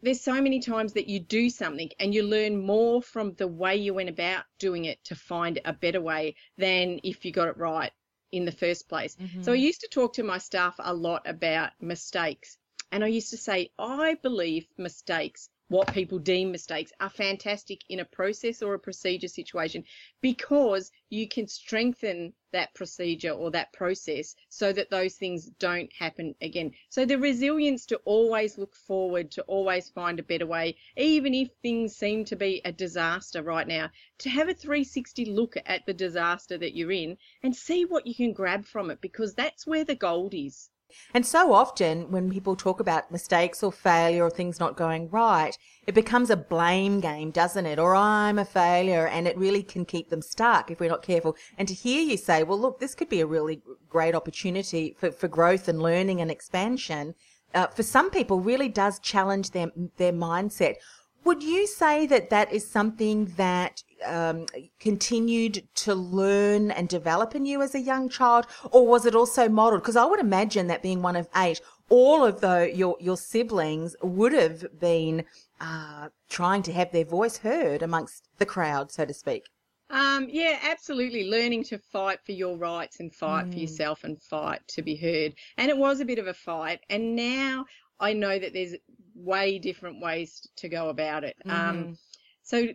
there's 0.02 0.22
so 0.22 0.42
many 0.42 0.60
times 0.60 0.94
that 0.94 1.08
you 1.08 1.20
do 1.20 1.50
something 1.50 1.90
and 2.00 2.14
you 2.14 2.24
learn 2.24 2.62
more 2.62 3.02
from 3.02 3.34
the 3.34 3.48
way 3.48 3.76
you 3.76 3.94
went 3.94 4.10
about 4.10 4.44
doing 4.58 4.86
it 4.86 5.04
to 5.06 5.16
find 5.16 5.60
a 5.66 5.74
better 5.74 6.02
way 6.02 6.36
than 6.58 7.00
if 7.04 7.26
you 7.26 7.32
got 7.32 7.48
it 7.48 7.58
right 7.58 7.92
in 8.32 8.46
the 8.46 8.52
first 8.52 8.88
place. 8.88 9.16
Mm-hmm. 9.16 9.44
So 9.44 9.52
I 9.52 9.56
used 9.56 9.82
to 9.82 9.88
talk 9.88 10.14
to 10.14 10.24
my 10.24 10.38
staff 10.38 10.76
a 10.80 10.94
lot 10.94 11.24
about 11.26 11.72
mistakes. 11.82 12.58
And 12.92 13.04
I 13.04 13.08
used 13.08 13.30
to 13.30 13.38
say, 13.38 13.72
I 13.78 14.16
believe 14.16 14.68
mistakes 14.78 15.50
what 15.70 15.94
people 15.94 16.18
deem 16.18 16.52
mistakes 16.52 16.92
are 17.00 17.12
fantastic 17.12 17.84
in 17.90 18.00
a 18.00 18.06
process 18.06 18.64
or 18.64 18.74
a 18.74 18.80
procedure 18.80 19.28
situation 19.28 19.84
because 20.20 20.92
you 21.12 21.28
can 21.28 21.48
strengthen 21.48 22.34
that 22.52 22.74
procedure 22.74 23.30
or 23.30 23.52
that 23.52 23.72
process 23.72 24.36
so 24.50 24.74
that 24.74 24.90
those 24.90 25.14
things 25.14 25.46
don't 25.60 25.94
happen 25.94 26.34
again. 26.42 26.72
So 26.90 27.06
the 27.06 27.20
resilience 27.20 27.86
to 27.86 27.98
always 27.98 28.58
look 28.58 28.76
forward, 28.76 29.30
to 29.34 29.44
always 29.44 29.90
find 29.90 30.20
a 30.20 30.24
better 30.24 30.48
way, 30.48 30.76
even 30.98 31.36
if 31.36 31.52
things 31.62 31.96
seem 31.96 32.26
to 32.26 32.36
be 32.36 32.62
a 32.66 32.72
disaster 32.72 33.44
right 33.44 33.68
now, 33.68 33.92
to 34.18 34.30
have 34.30 34.50
a 34.50 34.56
360 34.56 35.26
look 35.26 35.56
at 35.68 35.86
the 35.86 35.94
disaster 35.94 36.58
that 36.58 36.76
you're 36.76 36.92
in 36.92 37.16
and 37.44 37.56
see 37.56 37.86
what 37.86 38.08
you 38.08 38.16
can 38.16 38.34
grab 38.34 38.66
from 38.66 38.90
it 38.90 39.02
because 39.02 39.36
that's 39.36 39.68
where 39.68 39.84
the 39.84 39.94
gold 39.94 40.34
is. 40.34 40.72
And 41.14 41.26
so 41.26 41.54
often, 41.54 42.12
when 42.12 42.30
people 42.30 42.56
talk 42.56 42.80
about 42.80 43.12
mistakes 43.12 43.64
or 43.64 43.72
failure 43.72 44.24
or 44.24 44.30
things 44.30 44.60
not 44.60 44.78
going 44.78 45.10
right, 45.10 45.58
it 45.88 45.96
becomes 45.96 46.30
a 46.30 46.38
blame 46.38 47.00
game, 47.00 47.32
doesn't 47.32 47.66
it? 47.66 47.80
Or 47.80 47.96
I'm 47.96 48.40
a 48.40 48.46
failure, 48.46 49.08
and 49.08 49.28
it 49.28 49.38
really 49.38 49.64
can 49.64 49.86
keep 49.86 50.10
them 50.10 50.22
stuck 50.22 50.70
if 50.70 50.80
we're 50.80 50.90
not 50.90 51.02
careful. 51.02 51.36
And 51.58 51.68
to 51.68 51.74
hear 51.74 52.02
you 52.02 52.18
say, 52.18 52.44
well, 52.44 52.60
look, 52.60 52.80
this 52.80 52.96
could 52.96 53.10
be 53.10 53.22
a 53.22 53.26
really 53.26 53.62
great 53.90 54.16
opportunity 54.16 54.96
for, 55.00 55.12
for 55.12 55.28
growth 55.28 55.68
and 55.68 55.82
learning 55.82 56.22
and 56.22 56.30
expansion, 56.30 57.16
uh, 57.54 57.68
for 57.68 57.84
some 57.84 58.10
people, 58.12 58.40
really 58.40 58.70
does 58.70 59.00
challenge 59.00 59.52
their, 59.52 59.72
their 59.98 60.14
mindset. 60.14 60.76
Would 61.24 61.44
you 61.44 61.68
say 61.68 62.06
that 62.08 62.30
that 62.30 62.54
is 62.54 62.70
something 62.70 63.34
that 63.38 63.84
um, 64.06 64.46
continued 64.80 65.68
to 65.76 65.96
learn 65.96 66.72
and 66.72 66.88
develop 66.88 67.36
in 67.36 67.46
you 67.46 67.62
as 67.62 67.76
a 67.76 67.80
young 67.80 68.10
child, 68.10 68.46
or 68.72 68.88
was 68.88 69.06
it 69.06 69.16
also 69.16 69.50
modeled? 69.50 69.82
Because 69.82 69.96
I 69.96 70.06
would 70.06 70.20
imagine 70.20 70.68
that 70.68 70.82
being 70.82 71.02
one 71.02 71.16
of 71.16 71.28
eight, 71.36 71.62
all 71.90 72.24
of 72.24 72.42
the, 72.42 72.72
your 72.74 72.98
your 73.00 73.18
siblings 73.18 73.96
would 74.02 74.34
have 74.34 74.80
been 74.80 75.26
uh, 75.60 76.10
trying 76.30 76.64
to 76.64 76.74
have 76.74 76.92
their 76.92 77.06
voice 77.06 77.38
heard 77.38 77.82
amongst 77.82 78.28
the 78.38 78.46
crowd, 78.46 78.92
so 78.92 79.06
to 79.06 79.14
speak. 79.14 79.44
Um, 79.92 80.28
yeah, 80.30 80.60
absolutely. 80.64 81.30
Learning 81.30 81.64
to 81.66 81.80
fight 81.80 82.20
for 82.24 82.32
your 82.32 82.58
rights 82.58 83.00
and 83.00 83.14
fight 83.14 83.48
mm. 83.48 83.54
for 83.54 83.60
yourself 83.60 84.04
and 84.04 84.22
fight 84.22 84.62
to 84.70 84.84
be 84.84 84.96
heard. 84.96 85.34
And 85.58 85.70
it 85.70 85.78
was 85.78 86.00
a 86.00 86.06
bit 86.06 86.20
of 86.20 86.28
a 86.28 86.34
fight. 86.34 86.82
And 86.90 87.16
now 87.16 87.66
I 88.00 88.14
know 88.14 88.38
that 88.38 88.54
there's 88.54 88.76
way 89.16 89.58
different 89.58 90.02
ways 90.02 90.48
to 90.58 90.70
go 90.70 90.90
about 90.90 91.24
it. 91.24 91.36
Um, 91.46 91.52
mm-hmm. 91.52 91.80
Um, 91.80 91.98
so 92.44 92.68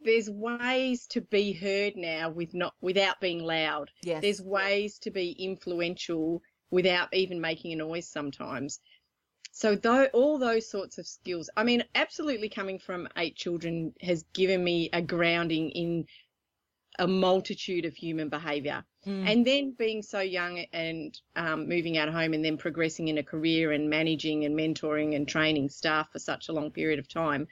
there's 0.00 0.30
ways 0.30 1.06
to 1.08 1.20
be 1.20 1.52
heard 1.52 1.96
now 1.96 2.30
with 2.30 2.54
not 2.54 2.74
without 2.80 3.20
being 3.20 3.42
loud. 3.42 3.90
Yes. 4.02 4.22
There's 4.22 4.42
ways 4.42 4.98
to 5.00 5.10
be 5.10 5.32
influential 5.32 6.42
without 6.70 7.08
even 7.12 7.40
making 7.40 7.72
a 7.72 7.76
noise 7.76 8.06
sometimes. 8.06 8.80
So 9.52 9.74
though 9.74 10.04
all 10.12 10.38
those 10.38 10.70
sorts 10.70 10.98
of 10.98 11.06
skills, 11.06 11.50
I 11.56 11.64
mean, 11.64 11.82
absolutely 11.94 12.48
coming 12.48 12.78
from 12.78 13.08
eight 13.16 13.34
children 13.34 13.92
has 14.02 14.24
given 14.32 14.62
me 14.62 14.90
a 14.92 15.02
grounding 15.02 15.70
in 15.70 16.06
a 16.98 17.06
multitude 17.06 17.84
of 17.84 17.94
human 17.94 18.28
behavior. 18.28 18.84
Mm. 19.06 19.32
And 19.32 19.46
then 19.46 19.74
being 19.78 20.02
so 20.02 20.20
young 20.20 20.58
and 20.72 21.18
um, 21.36 21.68
moving 21.68 21.96
out 21.96 22.08
of 22.08 22.14
home 22.14 22.34
and 22.34 22.44
then 22.44 22.56
progressing 22.56 23.08
in 23.08 23.18
a 23.18 23.22
career 23.22 23.72
and 23.72 23.88
managing 23.88 24.44
and 24.44 24.56
mentoring 24.56 25.14
and 25.14 25.26
training 25.26 25.70
staff 25.70 26.10
for 26.12 26.18
such 26.18 26.48
a 26.48 26.52
long 26.52 26.70
period 26.70 26.98
of 26.98 27.08
time, 27.08 27.46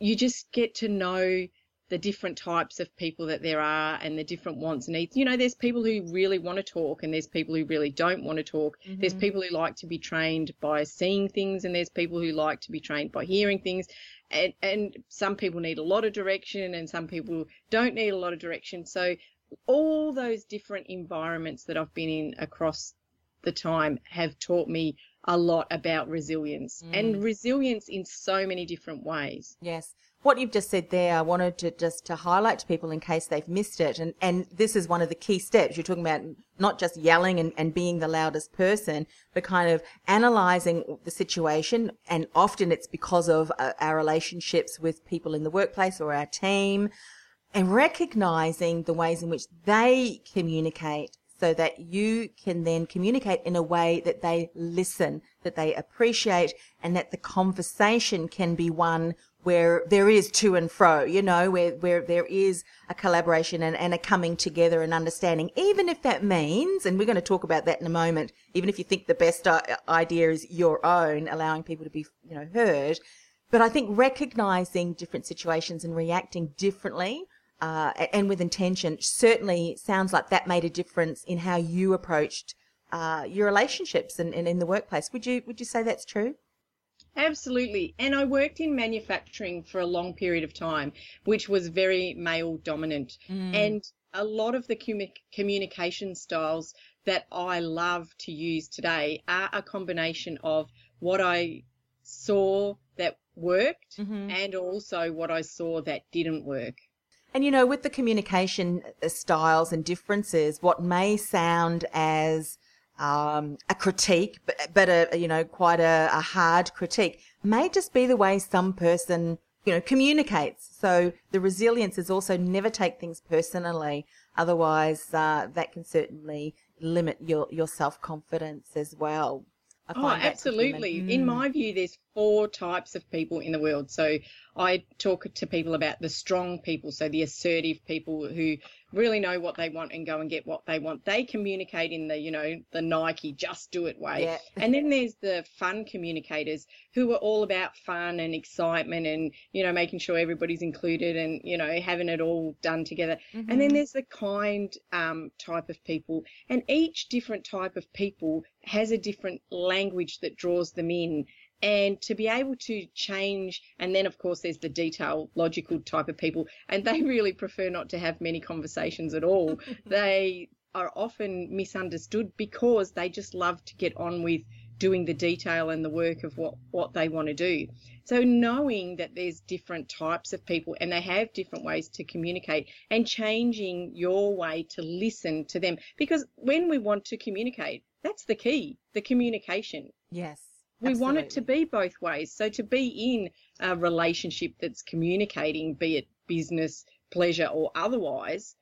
you 0.00 0.16
just 0.16 0.50
get 0.52 0.74
to 0.76 0.88
know 0.88 1.46
the 1.88 1.98
different 1.98 2.36
types 2.36 2.80
of 2.80 2.94
people 2.96 3.26
that 3.26 3.42
there 3.42 3.60
are 3.60 3.98
and 4.02 4.18
the 4.18 4.24
different 4.24 4.58
wants 4.58 4.88
and 4.88 4.94
needs. 4.94 5.16
You 5.16 5.24
know, 5.24 5.36
there's 5.36 5.54
people 5.54 5.82
who 5.82 6.12
really 6.12 6.38
want 6.38 6.56
to 6.56 6.62
talk 6.62 7.02
and 7.02 7.12
there's 7.12 7.26
people 7.26 7.54
who 7.54 7.64
really 7.64 7.90
don't 7.90 8.24
want 8.24 8.36
to 8.36 8.42
talk. 8.42 8.78
Mm-hmm. 8.86 9.00
There's 9.00 9.14
people 9.14 9.40
who 9.40 9.54
like 9.54 9.76
to 9.76 9.86
be 9.86 9.98
trained 9.98 10.52
by 10.60 10.84
seeing 10.84 11.28
things 11.28 11.64
and 11.64 11.74
there's 11.74 11.88
people 11.88 12.20
who 12.20 12.32
like 12.32 12.60
to 12.62 12.70
be 12.70 12.80
trained 12.80 13.12
by 13.12 13.24
hearing 13.24 13.60
things. 13.60 13.86
And, 14.30 14.52
and 14.62 14.96
some 15.08 15.36
people 15.36 15.60
need 15.60 15.78
a 15.78 15.82
lot 15.82 16.04
of 16.04 16.12
direction 16.12 16.74
and 16.74 16.88
some 16.88 17.06
people 17.06 17.46
don't 17.70 17.94
need 17.94 18.10
a 18.10 18.18
lot 18.18 18.34
of 18.34 18.38
direction. 18.38 18.84
So 18.84 19.16
all 19.66 20.12
those 20.12 20.44
different 20.44 20.88
environments 20.88 21.64
that 21.64 21.78
I've 21.78 21.94
been 21.94 22.10
in 22.10 22.34
across 22.38 22.92
the 23.42 23.52
time 23.52 23.98
have 24.10 24.38
taught 24.38 24.68
me 24.68 24.96
a 25.28 25.36
lot 25.36 25.66
about 25.70 26.08
resilience 26.08 26.82
mm. 26.82 26.98
and 26.98 27.22
resilience 27.22 27.88
in 27.88 28.04
so 28.04 28.46
many 28.46 28.64
different 28.64 29.04
ways. 29.04 29.56
Yes. 29.60 29.94
What 30.22 30.38
you've 30.38 30.50
just 30.50 30.70
said 30.70 30.90
there, 30.90 31.16
I 31.16 31.22
wanted 31.22 31.58
to 31.58 31.70
just 31.70 32.04
to 32.06 32.16
highlight 32.16 32.58
to 32.58 32.66
people 32.66 32.90
in 32.90 32.98
case 32.98 33.26
they've 33.26 33.46
missed 33.46 33.80
it. 33.80 34.00
And, 34.00 34.14
and 34.20 34.46
this 34.52 34.74
is 34.74 34.88
one 34.88 35.00
of 35.00 35.10
the 35.10 35.14
key 35.14 35.38
steps. 35.38 35.76
You're 35.76 35.84
talking 35.84 36.02
about 36.02 36.22
not 36.58 36.80
just 36.80 36.96
yelling 36.96 37.38
and, 37.38 37.52
and 37.56 37.72
being 37.72 38.00
the 38.00 38.08
loudest 38.08 38.52
person, 38.52 39.06
but 39.32 39.44
kind 39.44 39.70
of 39.70 39.82
analyzing 40.08 40.98
the 41.04 41.10
situation. 41.12 41.92
And 42.08 42.26
often 42.34 42.72
it's 42.72 42.88
because 42.88 43.28
of 43.28 43.52
uh, 43.58 43.74
our 43.80 43.96
relationships 43.96 44.80
with 44.80 45.06
people 45.06 45.34
in 45.34 45.44
the 45.44 45.50
workplace 45.50 46.00
or 46.00 46.12
our 46.12 46.26
team 46.26 46.88
and 47.54 47.72
recognizing 47.72 48.84
the 48.84 48.94
ways 48.94 49.22
in 49.22 49.28
which 49.28 49.44
they 49.64 50.20
communicate 50.32 51.17
so 51.38 51.54
that 51.54 51.78
you 51.78 52.28
can 52.42 52.64
then 52.64 52.86
communicate 52.86 53.40
in 53.44 53.56
a 53.56 53.62
way 53.62 54.00
that 54.04 54.22
they 54.22 54.50
listen, 54.54 55.22
that 55.42 55.56
they 55.56 55.74
appreciate, 55.74 56.52
and 56.82 56.96
that 56.96 57.10
the 57.10 57.16
conversation 57.16 58.28
can 58.28 58.54
be 58.54 58.70
one 58.70 59.14
where 59.44 59.84
there 59.88 60.10
is 60.10 60.30
to 60.32 60.56
and 60.56 60.70
fro, 60.70 61.04
you 61.04 61.22
know, 61.22 61.50
where, 61.50 61.70
where 61.76 62.02
there 62.02 62.26
is 62.26 62.64
a 62.88 62.94
collaboration 62.94 63.62
and, 63.62 63.76
and 63.76 63.94
a 63.94 63.98
coming 63.98 64.36
together 64.36 64.82
and 64.82 64.92
understanding, 64.92 65.50
even 65.56 65.88
if 65.88 66.02
that 66.02 66.24
means, 66.24 66.84
and 66.84 66.98
we're 66.98 67.06
going 67.06 67.14
to 67.14 67.22
talk 67.22 67.44
about 67.44 67.64
that 67.64 67.80
in 67.80 67.86
a 67.86 67.90
moment, 67.90 68.32
even 68.52 68.68
if 68.68 68.78
you 68.78 68.84
think 68.84 69.06
the 69.06 69.14
best 69.14 69.46
idea 69.88 70.30
is 70.30 70.50
your 70.50 70.84
own, 70.84 71.28
allowing 71.28 71.62
people 71.62 71.84
to 71.84 71.90
be, 71.90 72.04
you 72.28 72.34
know, 72.34 72.48
heard. 72.52 72.98
But 73.50 73.62
I 73.62 73.68
think 73.68 73.96
recognizing 73.96 74.92
different 74.92 75.24
situations 75.24 75.84
and 75.84 75.96
reacting 75.96 76.52
differently 76.58 77.24
uh, 77.60 77.92
and 78.12 78.28
with 78.28 78.40
intention 78.40 78.98
certainly 79.00 79.76
sounds 79.76 80.12
like 80.12 80.30
that 80.30 80.46
made 80.46 80.64
a 80.64 80.70
difference 80.70 81.24
in 81.24 81.38
how 81.38 81.56
you 81.56 81.92
approached 81.92 82.54
uh, 82.92 83.24
your 83.28 83.46
relationships 83.46 84.18
and, 84.18 84.34
and 84.34 84.48
in 84.48 84.58
the 84.58 84.66
workplace. 84.66 85.12
Would 85.12 85.26
you 85.26 85.42
would 85.46 85.60
you 85.60 85.66
say 85.66 85.82
that's 85.82 86.04
true? 86.04 86.34
Absolutely. 87.16 87.94
And 87.98 88.14
I 88.14 88.24
worked 88.24 88.60
in 88.60 88.76
manufacturing 88.76 89.64
for 89.64 89.80
a 89.80 89.86
long 89.86 90.14
period 90.14 90.44
of 90.44 90.54
time, 90.54 90.92
which 91.24 91.48
was 91.48 91.68
very 91.68 92.14
male 92.14 92.58
dominant. 92.58 93.18
Mm. 93.28 93.54
And 93.54 93.84
a 94.14 94.24
lot 94.24 94.54
of 94.54 94.66
the 94.68 95.10
communication 95.32 96.14
styles 96.14 96.74
that 97.04 97.26
I 97.32 97.60
love 97.60 98.08
to 98.20 98.32
use 98.32 98.68
today 98.68 99.22
are 99.26 99.50
a 99.52 99.62
combination 99.62 100.38
of 100.42 100.70
what 101.00 101.20
I 101.20 101.64
saw 102.02 102.74
that 102.96 103.18
worked 103.34 103.98
mm-hmm. 103.98 104.30
and 104.30 104.54
also 104.54 105.12
what 105.12 105.30
I 105.30 105.42
saw 105.42 105.80
that 105.82 106.02
didn't 106.12 106.44
work. 106.44 106.76
And 107.34 107.44
you 107.44 107.50
know, 107.50 107.66
with 107.66 107.82
the 107.82 107.90
communication 107.90 108.82
uh, 109.02 109.08
styles 109.08 109.72
and 109.72 109.84
differences, 109.84 110.62
what 110.62 110.82
may 110.82 111.16
sound 111.16 111.84
as 111.92 112.58
um, 112.98 113.58
a 113.68 113.74
critique, 113.74 114.38
but, 114.46 114.56
but 114.74 114.88
a 114.88 115.18
you 115.18 115.28
know 115.28 115.44
quite 115.44 115.80
a, 115.80 116.08
a, 116.12 116.20
hard 116.20 116.72
critique, 116.74 117.20
may 117.42 117.68
just 117.68 117.92
be 117.92 118.06
the 118.06 118.16
way 118.16 118.38
some 118.38 118.72
person 118.72 119.38
you 119.64 119.72
know 119.72 119.80
communicates. 119.80 120.68
So 120.80 121.12
the 121.30 121.40
resilience 121.40 121.98
is 121.98 122.10
also 122.10 122.36
never 122.36 122.70
take 122.70 122.98
things 122.98 123.22
personally. 123.28 124.06
Otherwise, 124.36 125.12
uh, 125.12 125.48
that 125.54 125.72
can 125.72 125.84
certainly 125.84 126.54
limit 126.80 127.18
your 127.20 127.46
your 127.50 127.68
self 127.68 128.00
confidence 128.00 128.70
as 128.74 128.96
well. 128.96 129.44
oh, 129.94 130.08
absolutely. 130.08 131.00
Mm. 131.00 131.10
In 131.10 131.26
my 131.26 131.48
view, 131.48 131.74
there's 131.74 131.98
four 132.18 132.48
types 132.48 132.96
of 132.96 133.08
people 133.12 133.38
in 133.38 133.52
the 133.52 133.60
world. 133.60 133.88
So 133.92 134.18
I 134.56 134.82
talk 134.98 135.32
to 135.32 135.46
people 135.46 135.74
about 135.74 136.00
the 136.00 136.08
strong 136.08 136.58
people, 136.58 136.90
so 136.90 137.08
the 137.08 137.22
assertive 137.22 137.86
people 137.86 138.26
who 138.26 138.56
really 138.92 139.20
know 139.20 139.38
what 139.38 139.56
they 139.56 139.68
want 139.68 139.92
and 139.92 140.04
go 140.04 140.20
and 140.20 140.28
get 140.28 140.44
what 140.44 140.66
they 140.66 140.80
want. 140.80 141.04
They 141.04 141.22
communicate 141.22 141.92
in 141.92 142.08
the, 142.08 142.16
you 142.16 142.32
know, 142.32 142.56
the 142.72 142.82
Nike 142.82 143.30
just 143.30 143.70
do 143.70 143.86
it 143.86 144.00
way. 144.00 144.22
Yeah. 144.22 144.38
and 144.56 144.74
then 144.74 144.90
there's 144.90 145.14
the 145.22 145.44
fun 145.60 145.84
communicators 145.84 146.66
who 146.92 147.12
are 147.12 147.18
all 147.18 147.44
about 147.44 147.76
fun 147.76 148.18
and 148.18 148.34
excitement 148.34 149.06
and, 149.06 149.32
you 149.52 149.62
know, 149.62 149.72
making 149.72 150.00
sure 150.00 150.18
everybody's 150.18 150.62
included 150.62 151.14
and, 151.14 151.40
you 151.44 151.56
know, 151.56 151.80
having 151.80 152.08
it 152.08 152.20
all 152.20 152.56
done 152.62 152.84
together. 152.84 153.18
Mm-hmm. 153.32 153.48
And 153.50 153.60
then 153.60 153.68
mm-hmm. 153.68 153.76
there's 153.76 153.92
the 153.92 154.02
kind 154.02 154.74
um, 154.92 155.30
type 155.38 155.68
of 155.68 155.84
people. 155.84 156.24
And 156.48 156.64
each 156.66 157.08
different 157.10 157.44
type 157.44 157.76
of 157.76 157.92
people 157.92 158.42
has 158.64 158.90
a 158.90 158.98
different 158.98 159.40
language 159.52 160.18
that 160.20 160.36
draws 160.36 160.72
them 160.72 160.90
in 160.90 161.26
and 161.62 162.00
to 162.00 162.14
be 162.14 162.28
able 162.28 162.54
to 162.56 162.86
change 162.94 163.62
and 163.78 163.94
then 163.94 164.06
of 164.06 164.18
course 164.18 164.40
there's 164.40 164.58
the 164.58 164.68
detail 164.68 165.30
logical 165.34 165.80
type 165.80 166.08
of 166.08 166.16
people 166.16 166.46
and 166.68 166.84
they 166.84 167.02
really 167.14 167.32
prefer 167.32 167.68
not 167.68 167.88
to 167.88 167.98
have 167.98 168.20
many 168.20 168.40
conversations 168.40 169.14
at 169.14 169.24
all 169.24 169.58
they 169.86 170.48
are 170.74 170.92
often 170.94 171.48
misunderstood 171.54 172.30
because 172.36 172.92
they 172.92 173.08
just 173.08 173.34
love 173.34 173.64
to 173.64 173.74
get 173.76 173.96
on 173.96 174.22
with 174.22 174.42
doing 174.78 175.04
the 175.04 175.14
detail 175.14 175.70
and 175.70 175.84
the 175.84 175.90
work 175.90 176.24
of 176.24 176.38
what, 176.38 176.54
what 176.70 176.92
they 176.92 177.08
want 177.08 177.28
to 177.28 177.34
do. 177.34 177.66
So 178.04 178.22
knowing 178.22 178.96
that 178.96 179.14
there's 179.14 179.40
different 179.40 179.88
types 179.88 180.32
of 180.32 180.46
people 180.46 180.76
and 180.80 180.92
they 180.92 181.00
have 181.00 181.32
different 181.32 181.64
ways 181.64 181.88
to 181.90 182.04
communicate 182.04 182.68
and 182.90 183.06
changing 183.06 183.92
your 183.94 184.36
way 184.36 184.66
to 184.70 184.82
listen 184.82 185.44
to 185.46 185.60
them. 185.60 185.78
Because 185.96 186.24
when 186.36 186.68
we 186.68 186.78
want 186.78 187.04
to 187.06 187.16
communicate, 187.16 187.82
that's 188.02 188.24
the 188.24 188.36
key, 188.36 188.78
the 188.94 189.00
communication. 189.00 189.90
Yes. 190.10 190.40
We 190.80 190.90
absolutely. 190.90 191.02
want 191.02 191.18
it 191.18 191.30
to 191.30 191.40
be 191.40 191.64
both 191.64 191.94
ways. 192.00 192.32
So 192.32 192.48
to 192.48 192.62
be 192.62 192.86
in 193.14 193.30
a 193.60 193.76
relationship 193.76 194.52
that's 194.60 194.82
communicating, 194.82 195.74
be 195.74 195.96
it 195.96 196.08
business, 196.26 196.84
pleasure, 197.10 197.46
or 197.46 197.70
otherwise, 197.74 198.54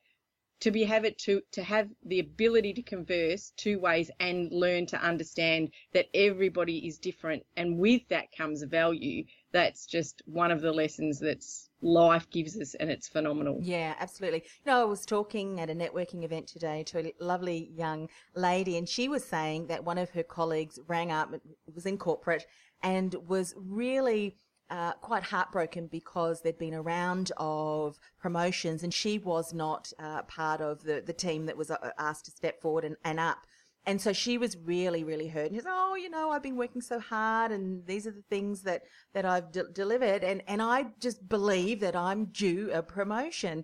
to 0.59 0.71
be 0.71 0.83
have 0.83 1.05
it 1.05 1.17
to 1.19 1.41
to 1.51 1.63
have 1.63 1.87
the 2.05 2.19
ability 2.19 2.73
to 2.73 2.81
converse 2.81 3.53
two 3.57 3.79
ways 3.79 4.09
and 4.19 4.51
learn 4.51 4.85
to 4.87 5.01
understand 5.01 5.69
that 5.93 6.07
everybody 6.13 6.87
is 6.87 6.97
different 6.97 7.43
and 7.55 7.77
with 7.77 8.01
that 8.09 8.25
comes 8.35 8.63
value 8.63 9.23
that's 9.51 9.85
just 9.85 10.21
one 10.25 10.51
of 10.51 10.61
the 10.61 10.71
lessons 10.71 11.19
that's 11.19 11.69
life 11.81 12.27
gives 12.31 12.59
us 12.59 12.73
and 12.75 12.89
it's 12.89 13.07
phenomenal 13.07 13.59
Yeah, 13.61 13.93
absolutely. 13.99 14.43
You 14.65 14.71
know, 14.71 14.81
I 14.81 14.85
was 14.85 15.05
talking 15.05 15.59
at 15.59 15.69
a 15.69 15.73
networking 15.73 16.23
event 16.23 16.47
today 16.47 16.83
to 16.85 16.99
a 16.99 17.13
lovely 17.19 17.69
young 17.75 18.09
lady, 18.35 18.77
and 18.77 18.89
she 18.89 19.07
was 19.07 19.23
saying 19.23 19.67
that 19.67 19.83
one 19.83 19.97
of 19.97 20.09
her 20.11 20.23
colleagues 20.23 20.79
rang 20.87 21.11
up, 21.11 21.33
was 21.73 21.85
in 21.85 21.97
corporate, 21.97 22.45
and 22.81 23.13
was 23.27 23.53
really 23.57 24.37
uh, 24.69 24.93
quite 24.93 25.23
heartbroken 25.23 25.87
because 25.87 26.41
there'd 26.41 26.57
been 26.57 26.73
a 26.73 26.81
round 26.81 27.31
of 27.37 27.99
promotions 28.19 28.83
and 28.83 28.93
she 28.93 29.17
was 29.17 29.53
not 29.53 29.91
uh, 29.99 30.23
part 30.23 30.61
of 30.61 30.83
the, 30.83 31.01
the 31.05 31.13
team 31.13 31.45
that 31.45 31.57
was 31.57 31.71
uh, 31.71 31.91
asked 31.97 32.25
to 32.25 32.31
step 32.31 32.61
forward 32.61 32.83
and, 32.83 32.97
and 33.03 33.19
up. 33.19 33.39
And 33.85 34.01
so 34.01 34.11
she 34.11 34.37
was 34.37 34.57
really, 34.57 35.05
really 35.05 35.29
hurt. 35.29 35.45
And 35.45 35.55
she 35.55 35.61
said, 35.61 35.71
"Oh, 35.73 35.95
you 35.95 36.09
know, 36.09 36.29
I've 36.29 36.43
been 36.43 36.57
working 36.57 36.81
so 36.81 36.99
hard, 36.99 37.53
and 37.53 37.85
these 37.85 38.05
are 38.05 38.11
the 38.11 38.23
things 38.29 38.63
that 38.63 38.81
that 39.13 39.23
I've 39.23 39.49
de- 39.53 39.71
delivered, 39.71 40.25
and 40.25 40.43
and 40.45 40.61
I 40.61 40.87
just 40.99 41.29
believe 41.29 41.79
that 41.79 41.95
I'm 41.95 42.25
due 42.25 42.69
a 42.73 42.83
promotion." 42.83 43.63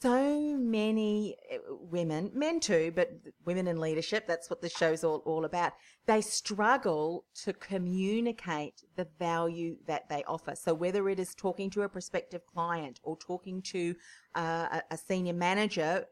So 0.00 0.56
many 0.56 1.34
uh, 1.52 1.58
women, 1.80 2.30
men 2.32 2.60
too, 2.60 2.92
but 2.94 3.10
women 3.44 3.66
in 3.66 3.80
leadership—that's 3.80 4.48
what 4.48 4.62
the 4.62 4.68
show's 4.68 5.02
all 5.02 5.22
all 5.26 5.44
about. 5.44 5.72
They 6.06 6.20
struggle 6.20 7.24
to 7.42 7.52
communicate 7.52 8.84
the 8.94 9.08
value 9.18 9.76
that 9.86 10.08
they 10.08 10.22
offer. 10.24 10.54
So 10.54 10.72
whether 10.72 11.08
it 11.08 11.18
is 11.18 11.34
talking 11.34 11.68
to 11.70 11.82
a 11.82 11.88
prospective 11.88 12.46
client 12.46 13.00
or 13.02 13.16
talking 13.16 13.60
to 13.62 13.96
uh, 14.36 14.68
a, 14.72 14.82
a 14.92 14.96
senior 14.96 15.32
manager, 15.32 16.06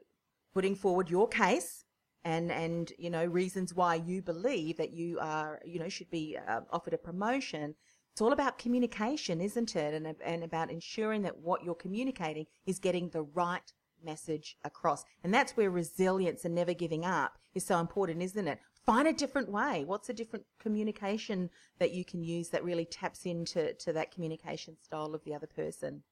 putting 0.52 0.75
forward 0.75 1.09
your 1.09 1.28
case 1.28 1.85
and 2.25 2.50
and 2.50 2.93
you 2.99 3.09
know 3.09 3.25
reasons 3.25 3.73
why 3.73 3.95
you 3.95 4.21
believe 4.21 4.76
that 4.78 4.93
you 4.93 5.19
are 5.21 5.61
you 5.64 5.78
know 5.78 5.88
should 5.88 6.11
be 6.11 6.37
uh, 6.49 6.61
offered 6.73 6.93
a 6.93 6.99
promotion 6.99 7.75
it's 8.16 8.23
all 8.23 8.32
about 8.32 8.56
communication 8.56 9.42
isn't 9.42 9.76
it? 9.76 9.92
And 9.92 10.16
and 10.25 10.42
about 10.42 10.70
ensuring 10.70 11.20
that 11.25 11.37
what 11.37 11.62
you're 11.62 11.75
communicating 11.75 12.46
is 12.64 12.78
getting 12.78 13.11
the 13.11 13.25
right 13.25 13.70
message 14.02 14.56
across. 14.64 15.04
And 15.23 15.35
that's 15.35 15.54
where 15.54 15.70
resilience 15.70 16.46
and 16.46 16.54
never 16.54 16.73
giving 16.73 17.04
up 17.04 17.37
is 17.54 17.66
so 17.66 17.78
important 17.78 18.23
isn't 18.23 18.49
it? 18.49 18.58
Find 18.87 19.06
a 19.06 19.12
different 19.12 19.50
way. 19.52 19.85
What's 19.85 20.08
a 20.08 20.14
different 20.14 20.46
communication 20.58 21.50
that 21.78 21.92
you 21.92 22.06
can 22.06 22.23
use 22.23 22.49
that 22.49 22.64
really 22.64 22.87
taps 22.87 23.26
into 23.26 23.75
to 23.75 23.92
that 23.92 24.12
communication 24.12 24.78
style 24.82 25.14
of 25.14 25.23
the 25.25 25.35
other 25.35 25.49
person? 25.49 26.02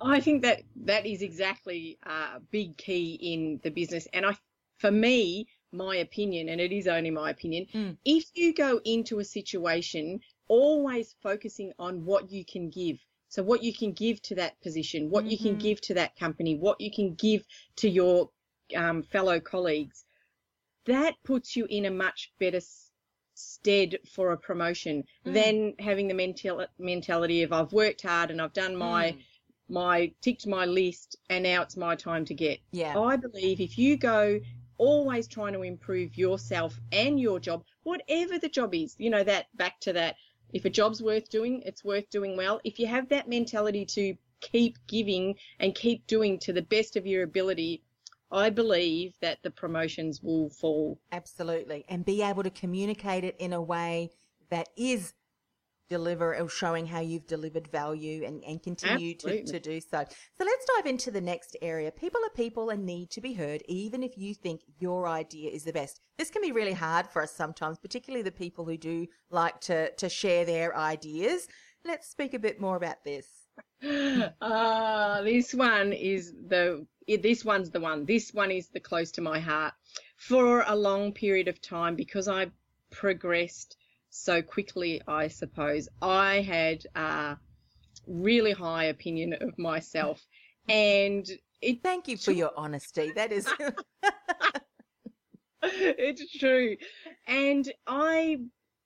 I 0.00 0.20
think 0.20 0.42
that 0.42 0.62
that 0.84 1.06
is 1.06 1.22
exactly 1.22 1.98
a 2.04 2.38
big 2.52 2.76
key 2.76 3.18
in 3.20 3.58
the 3.64 3.70
business. 3.70 4.06
And 4.12 4.24
I, 4.26 4.36
for 4.78 4.92
me, 4.92 5.48
my 5.72 5.96
opinion, 5.96 6.50
and 6.50 6.60
it 6.60 6.70
is 6.70 6.86
only 6.86 7.10
my 7.10 7.30
opinion, 7.30 7.66
Mm. 7.74 7.96
if 8.04 8.26
you 8.34 8.54
go 8.54 8.80
into 8.84 9.18
a 9.18 9.24
situation 9.24 10.20
always 10.48 11.14
focusing 11.22 11.72
on 11.78 12.04
what 12.04 12.30
you 12.30 12.44
can 12.44 12.70
give. 12.70 12.98
So 13.28 13.42
what 13.42 13.62
you 13.62 13.72
can 13.74 13.92
give 13.92 14.22
to 14.22 14.34
that 14.36 14.60
position, 14.60 15.10
what 15.10 15.26
you 15.26 15.38
can 15.38 15.56
Mhm. 15.56 15.60
give 15.60 15.80
to 15.82 15.94
that 15.94 16.16
company, 16.16 16.56
what 16.56 16.80
you 16.80 16.90
can 16.90 17.14
give 17.14 17.44
to 17.76 17.88
your 17.88 18.30
um, 18.76 19.02
fellow 19.02 19.40
colleagues, 19.40 20.04
that 20.86 21.14
puts 21.24 21.56
you 21.56 21.66
in 21.66 21.84
a 21.86 21.90
much 21.90 22.32
better 22.38 22.60
stead 23.34 23.98
for 24.14 24.32
a 24.32 24.38
promotion 24.38 25.04
Mm. 25.26 25.34
than 25.34 25.74
having 25.78 26.08
the 26.08 26.14
mental, 26.14 26.66
mentality 26.78 27.42
of 27.42 27.52
I've 27.52 27.72
worked 27.72 28.02
hard 28.02 28.30
and 28.30 28.40
I've 28.40 28.52
done 28.52 28.76
my 28.76 29.12
Mm. 29.12 29.22
my 29.68 30.12
ticked 30.20 30.46
my 30.46 30.66
list 30.66 31.16
and 31.30 31.42
now 31.42 31.62
it's 31.62 31.76
my 31.76 31.96
time 31.96 32.24
to 32.26 32.34
get. 32.34 32.60
yeah 32.72 32.96
I 32.98 33.16
believe 33.16 33.60
if 33.60 33.78
you 33.78 33.96
go 33.96 34.38
always 34.76 35.26
trying 35.26 35.54
to 35.54 35.62
improve 35.62 36.16
yourself 36.18 36.78
and 36.92 37.18
your 37.18 37.40
job, 37.40 37.64
whatever 37.84 38.38
the 38.38 38.48
job 38.48 38.74
is, 38.74 38.94
you 38.98 39.08
know, 39.08 39.24
that 39.24 39.46
back 39.56 39.80
to 39.80 39.92
that, 39.94 40.16
if 40.54 40.64
a 40.64 40.70
job's 40.70 41.02
worth 41.02 41.28
doing, 41.28 41.62
it's 41.66 41.84
worth 41.84 42.08
doing 42.10 42.36
well. 42.36 42.60
If 42.64 42.78
you 42.78 42.86
have 42.86 43.08
that 43.08 43.28
mentality 43.28 43.84
to 43.86 44.14
keep 44.40 44.78
giving 44.86 45.34
and 45.58 45.74
keep 45.74 46.06
doing 46.06 46.38
to 46.38 46.52
the 46.52 46.62
best 46.62 46.96
of 46.96 47.06
your 47.06 47.24
ability, 47.24 47.82
I 48.30 48.50
believe 48.50 49.14
that 49.20 49.42
the 49.42 49.50
promotions 49.50 50.22
will 50.22 50.48
fall. 50.50 51.00
Absolutely. 51.10 51.84
And 51.88 52.04
be 52.04 52.22
able 52.22 52.44
to 52.44 52.50
communicate 52.50 53.24
it 53.24 53.36
in 53.38 53.52
a 53.52 53.60
way 53.60 54.10
that 54.50 54.68
is 54.76 55.12
deliver 55.88 56.36
or 56.36 56.48
showing 56.48 56.86
how 56.86 57.00
you've 57.00 57.26
delivered 57.26 57.68
value 57.68 58.24
and, 58.24 58.42
and 58.44 58.62
continue 58.62 59.14
to, 59.14 59.26
Absolutely. 59.26 59.52
to 59.52 59.60
do 59.60 59.80
so. 59.80 60.04
So 60.36 60.44
let's 60.44 60.66
dive 60.76 60.86
into 60.86 61.10
the 61.10 61.20
next 61.20 61.56
area. 61.62 61.90
People 61.90 62.20
are 62.24 62.30
people 62.30 62.70
and 62.70 62.84
need 62.84 63.10
to 63.10 63.20
be 63.20 63.34
heard, 63.34 63.62
even 63.68 64.02
if 64.02 64.16
you 64.16 64.34
think 64.34 64.62
your 64.78 65.06
idea 65.06 65.50
is 65.50 65.64
the 65.64 65.72
best. 65.72 66.00
This 66.18 66.30
can 66.30 66.42
be 66.42 66.52
really 66.52 66.72
hard 66.72 67.06
for 67.06 67.22
us 67.22 67.32
sometimes, 67.32 67.78
particularly 67.78 68.22
the 68.22 68.32
people 68.32 68.64
who 68.64 68.76
do 68.76 69.06
like 69.30 69.60
to, 69.62 69.90
to 69.92 70.08
share 70.08 70.44
their 70.44 70.76
ideas. 70.76 71.48
Let's 71.84 72.08
speak 72.08 72.34
a 72.34 72.38
bit 72.38 72.60
more 72.60 72.76
about 72.76 73.04
this. 73.04 73.26
Ah, 74.40 75.20
this 75.22 75.52
one 75.52 75.92
is 75.92 76.32
the 76.48 76.86
this 77.06 77.44
one's 77.44 77.70
the 77.70 77.80
one. 77.80 78.06
This 78.06 78.32
one 78.32 78.50
is 78.50 78.68
the 78.68 78.80
close 78.80 79.10
to 79.12 79.20
my 79.20 79.38
heart. 79.38 79.74
For 80.16 80.64
a 80.66 80.74
long 80.74 81.12
period 81.12 81.48
of 81.48 81.60
time, 81.60 81.94
because 81.94 82.26
I 82.26 82.50
progressed 82.90 83.76
so 84.14 84.40
quickly, 84.40 85.02
I 85.08 85.26
suppose 85.26 85.88
I 86.00 86.40
had 86.40 86.86
a 86.94 87.36
really 88.06 88.52
high 88.52 88.84
opinion 88.84 89.34
of 89.40 89.58
myself, 89.58 90.24
and 90.68 91.28
it 91.60 91.82
Thank 91.82 92.08
you 92.08 92.16
for 92.16 92.32
your 92.32 92.52
honesty. 92.56 93.10
That 93.12 93.32
is, 93.32 93.48
it's 95.62 96.38
true. 96.38 96.76
And 97.26 97.70
I 97.86 98.38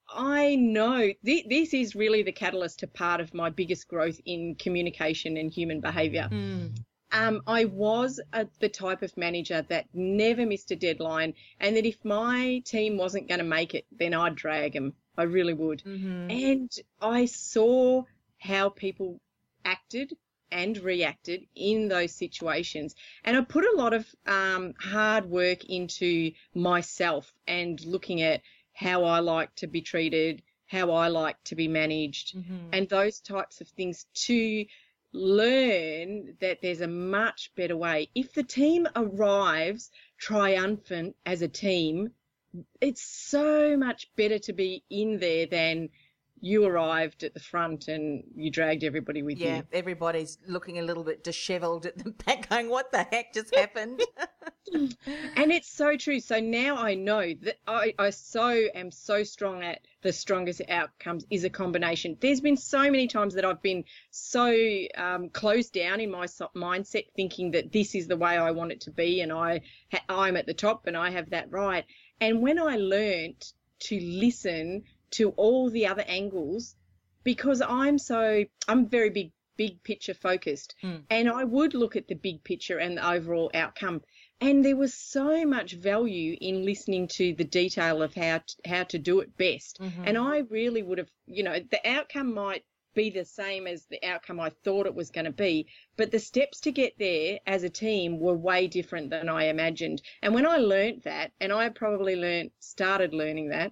I 0.08 0.56
know 0.56 1.12
th- 1.24 1.46
this 1.48 1.74
is 1.74 1.94
really 1.94 2.22
the 2.22 2.32
catalyst 2.32 2.78
to 2.78 2.86
part 2.86 3.20
of 3.20 3.34
my 3.34 3.50
biggest 3.50 3.86
growth 3.86 4.18
in 4.24 4.54
communication 4.54 5.36
and 5.36 5.52
human 5.52 5.80
behavior. 5.80 6.28
Mm, 6.30 6.74
Um, 7.12 7.42
I 7.46 7.66
was 7.66 8.18
a, 8.32 8.46
the 8.60 8.70
type 8.70 9.02
of 9.02 9.14
manager 9.16 9.62
that 9.68 9.86
never 9.92 10.46
missed 10.46 10.70
a 10.70 10.76
deadline, 10.76 11.34
and 11.60 11.76
that 11.76 11.84
if 11.84 12.02
my 12.04 12.62
team 12.64 12.96
wasn't 12.96 13.28
going 13.28 13.40
to 13.40 13.44
make 13.44 13.74
it, 13.74 13.84
then 13.90 14.14
I'd 14.14 14.34
drag 14.34 14.72
them. 14.72 14.94
I 15.18 15.24
really 15.24 15.54
would. 15.54 15.82
mhm. 15.84 16.30
And 16.30 16.70
I 17.00 17.26
saw 17.26 18.04
how 18.38 18.70
people 18.70 19.20
acted 19.64 20.16
and 20.50 20.78
reacted 20.78 21.46
in 21.54 21.88
those 21.88 22.12
situations. 22.14 22.94
And 23.24 23.36
I 23.36 23.42
put 23.42 23.64
a 23.64 23.76
lot 23.76 23.92
of 23.92 24.06
um, 24.26 24.72
hard 24.80 25.26
work 25.26 25.64
into 25.66 26.32
myself 26.54 27.32
and 27.46 27.78
looking 27.84 28.22
at 28.22 28.40
how 28.72 29.04
I 29.04 29.18
like 29.20 29.54
to 29.56 29.66
be 29.66 29.82
treated, 29.82 30.42
how 30.66 30.92
I 30.92 31.08
like 31.08 31.42
to 31.44 31.54
be 31.56 31.68
managed, 31.68 32.36
Mhm. 32.36 32.68
and 32.72 32.88
those 32.88 33.20
types 33.20 33.60
of 33.60 33.68
things 33.68 34.06
to 34.26 34.64
learn 35.12 36.36
that 36.40 36.60
there's 36.62 36.80
a 36.80 36.88
much 36.88 37.50
better 37.56 37.76
way. 37.76 38.08
If 38.14 38.32
the 38.32 38.42
team 38.42 38.86
arrives 38.94 39.90
triumphant 40.18 41.16
as 41.26 41.42
a 41.42 41.48
team, 41.48 42.12
it's 42.80 43.02
so 43.02 43.76
much 43.76 44.10
better 44.16 44.38
to 44.40 44.52
be 44.52 44.84
in 44.90 45.18
there 45.18 45.46
than 45.46 45.88
you 46.40 46.64
arrived 46.64 47.24
at 47.24 47.34
the 47.34 47.40
front 47.40 47.88
and 47.88 48.22
you 48.36 48.50
dragged 48.50 48.84
everybody 48.84 49.22
with 49.22 49.38
Yeah, 49.38 49.46
you. 49.46 49.54
Yeah, 49.56 49.62
everybody's 49.72 50.38
looking 50.46 50.78
a 50.78 50.82
little 50.82 51.02
bit 51.04 51.24
disheveled 51.24 51.86
at 51.86 51.98
the 51.98 52.10
back, 52.10 52.48
going, 52.50 52.68
"What 52.68 52.92
the 52.92 53.02
heck 53.02 53.34
just 53.34 53.54
happened?" 53.54 54.00
And 55.36 55.50
it's 55.50 55.70
so 55.70 55.96
true. 55.96 56.20
So 56.20 56.40
now 56.40 56.76
I 56.76 56.94
know 56.94 57.32
that 57.42 57.56
I, 57.66 57.94
I 57.98 58.10
so 58.10 58.50
am 58.50 58.90
so 58.90 59.22
strong 59.24 59.62
at 59.62 59.80
the 60.02 60.12
strongest 60.12 60.60
outcomes 60.68 61.24
is 61.30 61.44
a 61.44 61.50
combination. 61.50 62.18
There's 62.20 62.42
been 62.42 62.58
so 62.58 62.82
many 62.82 63.06
times 63.08 63.34
that 63.34 63.46
I've 63.46 63.62
been 63.62 63.84
so 64.10 64.54
um, 64.96 65.30
closed 65.30 65.72
down 65.72 66.00
in 66.00 66.10
my 66.10 66.26
so- 66.26 66.50
mindset, 66.54 67.06
thinking 67.16 67.52
that 67.52 67.72
this 67.72 67.94
is 67.94 68.08
the 68.08 68.16
way 68.16 68.36
I 68.36 68.50
want 68.50 68.72
it 68.72 68.82
to 68.82 68.90
be, 68.90 69.22
and 69.22 69.32
I 69.32 69.62
ha- 69.90 70.04
I'm 70.08 70.36
at 70.36 70.44
the 70.46 70.54
top 70.54 70.86
and 70.86 70.96
I 70.96 71.10
have 71.10 71.30
that 71.30 71.50
right. 71.50 71.86
And 72.20 72.42
when 72.42 72.58
I 72.58 72.76
learnt 72.76 73.52
to 73.80 74.00
listen 74.00 74.84
to 75.12 75.30
all 75.30 75.70
the 75.70 75.86
other 75.86 76.04
angles, 76.06 76.74
because 77.24 77.60
I'm 77.60 77.98
so 77.98 78.44
I'm 78.66 78.86
very 78.88 79.10
big 79.10 79.32
big 79.56 79.82
picture 79.82 80.14
focused, 80.14 80.76
Mm. 80.84 81.02
and 81.10 81.28
I 81.28 81.42
would 81.42 81.74
look 81.74 81.96
at 81.96 82.06
the 82.06 82.14
big 82.14 82.44
picture 82.44 82.78
and 82.78 82.96
the 82.96 83.08
overall 83.08 83.50
outcome. 83.54 84.02
and 84.40 84.64
there 84.64 84.76
was 84.76 84.94
so 84.94 85.44
much 85.44 85.72
value 85.72 86.36
in 86.40 86.64
listening 86.64 87.08
to 87.08 87.34
the 87.34 87.42
detail 87.42 88.02
of 88.02 88.14
how 88.14 88.38
to, 88.38 88.54
how 88.64 88.84
to 88.84 88.96
do 88.96 89.18
it 89.18 89.36
best. 89.36 89.80
Mm-hmm. 89.80 90.04
And 90.06 90.16
I 90.16 90.38
really 90.48 90.80
would 90.80 90.98
have, 90.98 91.10
you 91.26 91.42
know, 91.42 91.58
the 91.58 91.80
outcome 91.84 92.34
might 92.34 92.64
be 92.98 93.10
the 93.10 93.24
same 93.24 93.68
as 93.68 93.86
the 93.86 94.04
outcome 94.04 94.40
I 94.40 94.50
thought 94.64 94.86
it 94.86 94.94
was 94.94 95.10
going 95.10 95.26
to 95.26 95.30
be, 95.30 95.68
but 95.96 96.10
the 96.10 96.18
steps 96.18 96.58
to 96.62 96.72
get 96.72 96.94
there 96.98 97.38
as 97.46 97.62
a 97.62 97.70
team 97.70 98.18
were 98.18 98.34
way 98.34 98.66
different 98.66 99.10
than 99.10 99.28
I 99.28 99.44
imagined. 99.44 100.02
And 100.20 100.34
when 100.34 100.44
I 100.44 100.56
learnt 100.56 101.04
that, 101.04 101.30
and 101.40 101.52
I 101.52 101.68
probably 101.68 102.16
learnt 102.16 102.50
started 102.58 103.14
learning 103.14 103.50
that 103.50 103.70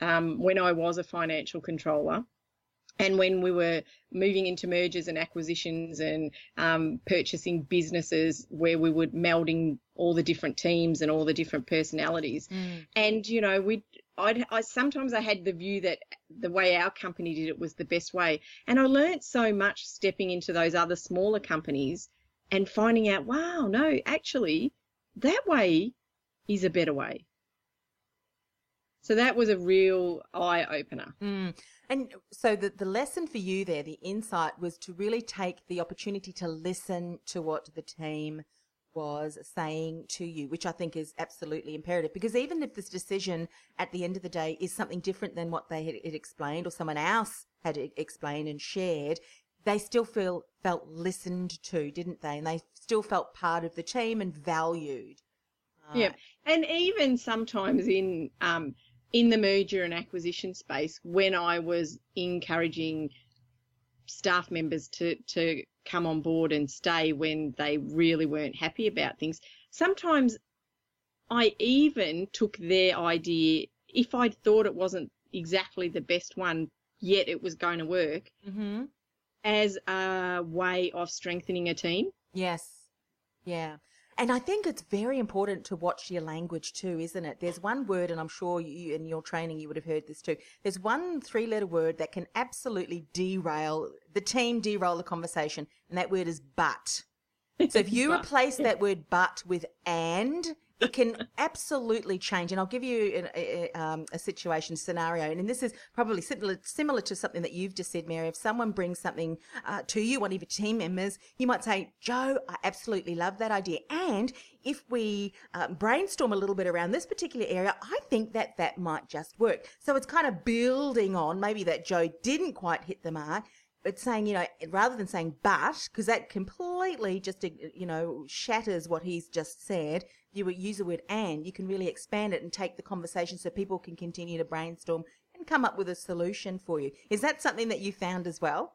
um, 0.00 0.38
when 0.38 0.56
I 0.56 0.70
was 0.70 0.98
a 0.98 1.04
financial 1.04 1.60
controller 1.60 2.24
and 3.00 3.18
when 3.18 3.40
we 3.40 3.50
were 3.50 3.82
moving 4.12 4.46
into 4.46 4.68
mergers 4.68 5.08
and 5.08 5.18
acquisitions 5.18 5.98
and 5.98 6.30
um, 6.56 7.00
purchasing 7.06 7.62
businesses 7.62 8.46
where 8.50 8.78
we 8.78 8.90
were 8.90 9.08
melding 9.08 9.78
all 9.96 10.14
the 10.14 10.22
different 10.22 10.56
teams 10.56 11.02
and 11.02 11.10
all 11.10 11.24
the 11.24 11.34
different 11.34 11.66
personalities 11.66 12.48
Mm. 12.48 12.86
and 12.96 13.26
you 13.26 13.40
know 13.40 13.60
we 13.60 13.82
I'd, 14.20 14.44
I 14.50 14.60
sometimes 14.60 15.12
I 15.12 15.20
had 15.20 15.44
the 15.44 15.52
view 15.52 15.80
that 15.82 15.98
the 16.38 16.50
way 16.50 16.76
our 16.76 16.90
company 16.90 17.34
did 17.34 17.48
it 17.48 17.58
was 17.58 17.74
the 17.74 17.84
best 17.84 18.14
way. 18.14 18.40
And 18.66 18.78
I 18.78 18.84
learnt 18.84 19.24
so 19.24 19.52
much 19.52 19.86
stepping 19.86 20.30
into 20.30 20.52
those 20.52 20.74
other 20.74 20.96
smaller 20.96 21.40
companies 21.40 22.08
and 22.50 22.68
finding 22.68 23.08
out 23.08 23.24
wow 23.26 23.68
no 23.68 23.98
actually 24.06 24.72
that 25.16 25.42
way 25.46 25.92
is 26.48 26.64
a 26.64 26.70
better 26.70 26.94
way. 26.94 27.26
So 29.02 29.14
that 29.14 29.34
was 29.34 29.48
a 29.48 29.58
real 29.58 30.22
eye 30.34 30.64
opener 30.64 31.14
Mm. 31.22 31.54
And 31.88 32.14
so 32.32 32.54
the, 32.54 32.70
the 32.70 32.84
lesson 32.84 33.26
for 33.26 33.38
you 33.38 33.64
there, 33.64 33.82
the 33.82 33.98
insight 34.00 34.56
was 34.60 34.78
to 34.78 34.92
really 34.92 35.20
take 35.20 35.66
the 35.66 35.80
opportunity 35.80 36.32
to 36.34 36.46
listen 36.46 37.18
to 37.26 37.42
what 37.42 37.68
the 37.74 37.82
team 37.82 38.42
was 38.94 39.38
saying 39.42 40.04
to 40.08 40.24
you, 40.24 40.48
which 40.48 40.66
I 40.66 40.72
think 40.72 40.96
is 40.96 41.14
absolutely 41.18 41.74
imperative 41.74 42.12
because 42.12 42.36
even 42.36 42.62
if 42.62 42.74
this 42.74 42.88
decision 42.88 43.48
at 43.78 43.90
the 43.92 44.04
end 44.04 44.16
of 44.16 44.22
the 44.22 44.28
day 44.28 44.56
is 44.60 44.72
something 44.72 45.00
different 45.00 45.34
than 45.34 45.50
what 45.50 45.68
they 45.68 45.84
had, 45.84 45.94
explained 46.04 46.66
or 46.66 46.70
someone 46.70 46.96
else 46.96 47.46
had 47.64 47.76
explained 47.96 48.48
and 48.48 48.60
shared, 48.60 49.20
they 49.64 49.78
still 49.78 50.04
feel 50.04 50.44
felt 50.62 50.86
listened 50.88 51.62
to, 51.62 51.90
didn't 51.90 52.20
they? 52.20 52.38
And 52.38 52.46
they 52.46 52.60
still 52.74 53.02
felt 53.02 53.34
part 53.34 53.64
of 53.64 53.74
the 53.74 53.82
team 53.82 54.20
and 54.20 54.34
valued. 54.34 55.22
Yeah, 55.92 56.12
and 56.46 56.64
even 56.66 57.16
sometimes 57.16 57.88
in 57.88 58.30
um, 58.40 58.74
in 59.12 59.28
the 59.28 59.38
merger 59.38 59.82
and 59.82 59.92
acquisition 59.92 60.54
space, 60.54 61.00
when 61.02 61.34
I 61.34 61.58
was 61.58 61.98
encouraging 62.14 63.10
staff 64.06 64.50
members 64.50 64.88
to 64.88 65.16
to 65.16 65.64
come 65.84 66.06
on 66.06 66.20
board 66.20 66.52
and 66.52 66.70
stay 66.70 67.12
when 67.12 67.54
they 67.56 67.78
really 67.78 68.26
weren't 68.26 68.56
happy 68.56 68.86
about 68.86 69.18
things, 69.18 69.40
sometimes 69.70 70.36
I 71.30 71.54
even 71.58 72.26
took 72.32 72.56
their 72.58 72.96
idea 72.96 73.66
if 73.88 74.14
I'd 74.14 74.34
thought 74.42 74.66
it 74.66 74.74
wasn't 74.74 75.10
exactly 75.32 75.88
the 75.88 76.00
best 76.00 76.36
one, 76.36 76.68
yet 77.00 77.28
it 77.28 77.42
was 77.42 77.54
going 77.54 77.78
to 77.78 77.86
work, 77.86 78.30
Mm-hmm. 78.48 78.84
as 79.44 79.78
a 79.86 80.42
way 80.44 80.90
of 80.92 81.10
strengthening 81.10 81.68
a 81.68 81.74
team. 81.74 82.10
Yes. 82.34 82.88
Yeah. 83.44 83.76
And 84.18 84.30
I 84.30 84.38
think 84.38 84.66
it's 84.66 84.82
very 84.82 85.18
important 85.18 85.64
to 85.66 85.76
watch 85.76 86.10
your 86.10 86.22
language 86.22 86.74
too, 86.74 86.98
isn't 86.98 87.24
it? 87.24 87.40
There's 87.40 87.60
one 87.60 87.86
word, 87.86 88.10
and 88.10 88.20
I'm 88.20 88.28
sure 88.28 88.60
you 88.60 88.94
in 88.94 89.06
your 89.06 89.22
training 89.22 89.58
you 89.58 89.68
would 89.68 89.76
have 89.76 89.86
heard 89.86 90.06
this 90.06 90.20
too. 90.20 90.36
There's 90.62 90.78
one 90.78 91.20
three 91.20 91.46
letter 91.46 91.66
word 91.66 91.98
that 91.98 92.12
can 92.12 92.26
absolutely 92.34 93.06
derail 93.12 93.88
the 94.12 94.20
team, 94.20 94.60
derail 94.60 94.96
the 94.96 95.02
conversation, 95.02 95.66
and 95.88 95.96
that 95.96 96.10
word 96.10 96.28
is 96.28 96.40
but. 96.40 97.02
So 97.68 97.78
if 97.78 97.92
you 97.92 98.12
replace 98.12 98.56
that 98.56 98.80
word 98.80 99.04
but 99.10 99.42
with 99.46 99.64
and, 99.86 100.46
it 100.80 100.92
can 100.92 101.28
absolutely 101.38 102.18
change. 102.18 102.52
And 102.52 102.60
I'll 102.60 102.66
give 102.66 102.82
you 102.82 103.24
a, 103.34 103.38
a- 103.38 103.80
um, 103.80 104.06
a 104.12 104.18
situation 104.18 104.76
scenario. 104.76 105.30
And 105.30 105.48
this 105.48 105.62
is 105.62 105.74
probably 105.94 106.22
similar, 106.22 106.58
similar 106.62 107.00
to 107.02 107.14
something 107.14 107.42
that 107.42 107.52
you've 107.52 107.74
just 107.74 107.92
said, 107.92 108.08
Mary. 108.08 108.28
If 108.28 108.36
someone 108.36 108.70
brings 108.72 108.98
something 108.98 109.38
uh, 109.66 109.82
to 109.88 110.00
you, 110.00 110.20
one 110.20 110.32
of 110.32 110.40
your 110.40 110.46
team 110.46 110.78
members, 110.78 111.18
you 111.38 111.46
might 111.46 111.64
say, 111.64 111.92
Joe, 112.00 112.38
I 112.48 112.56
absolutely 112.64 113.14
love 113.14 113.38
that 113.38 113.50
idea. 113.50 113.80
And 113.90 114.32
if 114.64 114.84
we 114.90 115.34
uh, 115.54 115.68
brainstorm 115.68 116.32
a 116.32 116.36
little 116.36 116.54
bit 116.54 116.66
around 116.66 116.90
this 116.90 117.06
particular 117.06 117.46
area, 117.48 117.74
I 117.82 117.98
think 118.08 118.32
that 118.32 118.56
that 118.56 118.78
might 118.78 119.08
just 119.08 119.38
work. 119.38 119.68
So 119.78 119.96
it's 119.96 120.06
kind 120.06 120.26
of 120.26 120.44
building 120.44 121.14
on 121.16 121.40
maybe 121.40 121.64
that 121.64 121.86
Joe 121.86 122.08
didn't 122.22 122.54
quite 122.54 122.84
hit 122.84 123.02
the 123.02 123.12
mark 123.12 123.44
but 123.82 123.98
saying, 123.98 124.26
you 124.26 124.34
know, 124.34 124.46
rather 124.68 124.96
than 124.96 125.06
saying 125.06 125.34
but, 125.42 125.88
because 125.90 126.06
that 126.06 126.28
completely 126.28 127.18
just, 127.18 127.42
you 127.42 127.86
know, 127.86 128.24
shatters 128.28 128.88
what 128.88 129.02
he's 129.02 129.28
just 129.28 129.66
said, 129.66 130.04
you 130.32 130.44
would 130.44 130.58
use 130.58 130.78
the 130.78 130.84
word 130.84 131.02
and, 131.08 131.44
you 131.44 131.52
can 131.52 131.66
really 131.66 131.88
expand 131.88 132.32
it 132.34 132.42
and 132.42 132.52
take 132.52 132.76
the 132.76 132.82
conversation 132.82 133.38
so 133.38 133.50
people 133.50 133.78
can 133.78 133.96
continue 133.96 134.38
to 134.38 134.44
brainstorm 134.44 135.04
and 135.34 135.46
come 135.46 135.64
up 135.64 135.76
with 135.78 135.88
a 135.88 135.94
solution 135.94 136.58
for 136.58 136.80
you. 136.80 136.90
Is 137.08 137.20
that 137.22 137.42
something 137.42 137.68
that 137.68 137.80
you 137.80 137.92
found 137.92 138.26
as 138.26 138.40
well? 138.40 138.74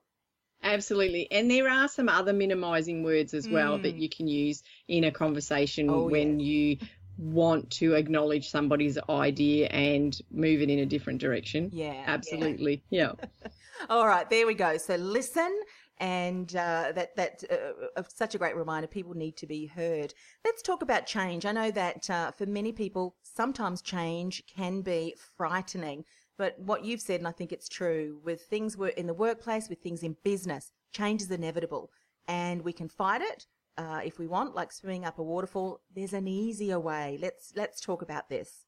Absolutely. 0.64 1.28
And 1.32 1.50
there 1.52 1.70
are 1.70 1.88
some 1.88 2.10
other 2.10 2.34
minimizing 2.34 3.04
words 3.04 3.34
as 3.34 3.48
well 3.48 3.78
that 3.78 3.96
Mm. 3.96 4.00
you 4.00 4.10
can 4.10 4.28
use 4.28 4.64
in 4.88 5.04
a 5.04 5.12
conversation 5.12 5.90
Oh, 5.90 6.08
when 6.08 6.40
you 6.40 6.78
want 7.18 7.70
to 7.72 7.94
acknowledge 7.94 8.50
somebody's 8.50 8.98
idea 9.10 9.68
and 9.68 10.20
move 10.32 10.62
it 10.62 10.70
in 10.70 10.80
a 10.80 10.86
different 10.86 11.22
direction. 11.22 11.70
Yeah. 11.72 11.94
yeah. 11.94 12.04
Absolutely. 12.08 12.84
Yeah. 12.90 13.12
All 13.90 14.08
right, 14.08 14.28
there 14.30 14.48
we 14.48 14.54
go. 14.56 14.78
So 14.78 14.96
listen, 14.96 15.52
and 15.98 16.56
uh, 16.56 16.92
that 16.94 17.16
that 17.16 17.44
uh, 17.50 18.00
uh, 18.00 18.04
such 18.08 18.36
a 18.36 18.38
great 18.38 18.56
reminder. 18.56 18.88
People 18.88 19.14
need 19.14 19.38
to 19.38 19.48
be 19.48 19.66
heard. 19.66 20.14
Let's 20.44 20.62
talk 20.62 20.82
about 20.82 21.06
change. 21.06 21.46
I 21.46 21.52
know 21.52 21.72
that 21.72 22.10
uh, 22.10 22.32
for 22.32 22.46
many 22.46 22.72
people, 22.72 23.16
sometimes 23.24 23.82
change 23.82 24.44
can 24.48 24.82
be 24.82 25.16
frightening. 25.38 26.06
But 26.38 26.60
what 26.60 26.84
you've 26.84 27.02
said, 27.02 27.22
and 27.22 27.28
I 27.28 27.32
think 27.32 27.54
it's 27.54 27.70
true, 27.70 28.20
with 28.24 28.42
things 28.42 28.76
wor- 28.76 28.90
in 28.90 29.08
the 29.08 29.14
workplace, 29.14 29.70
with 29.70 29.80
things 29.80 30.04
in 30.04 30.18
business, 30.24 30.74
change 30.92 31.22
is 31.22 31.32
inevitable, 31.32 31.92
and 32.28 32.62
we 32.62 32.74
can 32.74 32.90
fight 32.90 33.22
it 33.22 33.48
uh, 33.78 34.02
if 34.04 34.20
we 34.20 34.28
want, 34.28 34.56
like 34.56 34.72
swimming 34.72 35.06
up 35.06 35.20
a 35.20 35.24
waterfall. 35.24 35.82
There's 35.94 36.14
an 36.14 36.28
easier 36.28 36.80
way. 36.80 37.18
Let's 37.22 37.54
let's 37.56 37.80
talk 37.80 38.02
about 38.02 38.30
this. 38.30 38.66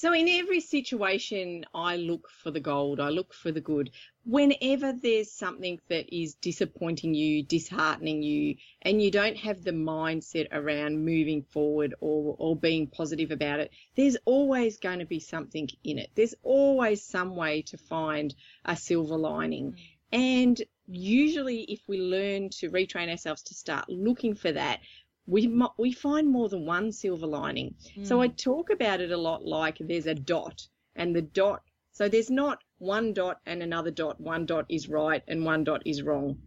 So 0.00 0.12
in 0.12 0.28
every 0.28 0.60
situation, 0.60 1.64
I 1.74 1.96
look 1.96 2.30
for 2.30 2.52
the 2.52 2.60
gold. 2.60 3.00
I 3.00 3.08
look 3.08 3.34
for 3.34 3.50
the 3.50 3.60
good. 3.60 3.90
Whenever 4.24 4.92
there's 4.92 5.32
something 5.32 5.80
that 5.88 6.16
is 6.16 6.34
disappointing 6.34 7.14
you, 7.14 7.42
disheartening 7.42 8.22
you, 8.22 8.54
and 8.82 9.02
you 9.02 9.10
don't 9.10 9.36
have 9.36 9.64
the 9.64 9.72
mindset 9.72 10.46
around 10.52 11.04
moving 11.04 11.42
forward 11.42 11.96
or, 12.00 12.36
or 12.38 12.54
being 12.54 12.86
positive 12.86 13.32
about 13.32 13.58
it, 13.58 13.72
there's 13.96 14.16
always 14.24 14.78
going 14.78 15.00
to 15.00 15.04
be 15.04 15.18
something 15.18 15.68
in 15.82 15.98
it. 15.98 16.10
There's 16.14 16.36
always 16.44 17.02
some 17.02 17.34
way 17.34 17.62
to 17.62 17.76
find 17.76 18.32
a 18.64 18.76
silver 18.76 19.16
lining. 19.16 19.72
Mm. 19.72 19.78
And 20.12 20.62
usually, 20.86 21.62
if 21.62 21.80
we 21.88 21.98
learn 21.98 22.50
to 22.60 22.70
retrain 22.70 23.10
ourselves 23.10 23.42
to 23.42 23.54
start 23.54 23.88
looking 23.88 24.36
for 24.36 24.52
that, 24.52 24.78
we 25.28 25.46
we 25.76 25.92
find 25.92 26.30
more 26.30 26.48
than 26.48 26.64
one 26.64 26.90
silver 26.90 27.26
lining. 27.26 27.74
So 28.02 28.16
hmm. 28.16 28.22
I 28.22 28.28
talk 28.28 28.70
about 28.70 29.02
it 29.02 29.12
a 29.12 29.16
lot 29.16 29.44
like 29.44 29.76
there's 29.78 30.06
a 30.06 30.14
dot, 30.14 30.66
and 30.96 31.14
the 31.14 31.22
dot. 31.22 31.62
So 31.92 32.08
there's 32.08 32.30
not 32.30 32.64
one 32.78 33.12
dot 33.12 33.40
and 33.44 33.62
another 33.62 33.90
dot. 33.90 34.18
One 34.20 34.46
dot 34.46 34.64
is 34.70 34.88
right 34.88 35.22
and 35.28 35.44
one 35.44 35.64
dot 35.64 35.82
is 35.84 36.02
wrong. 36.02 36.38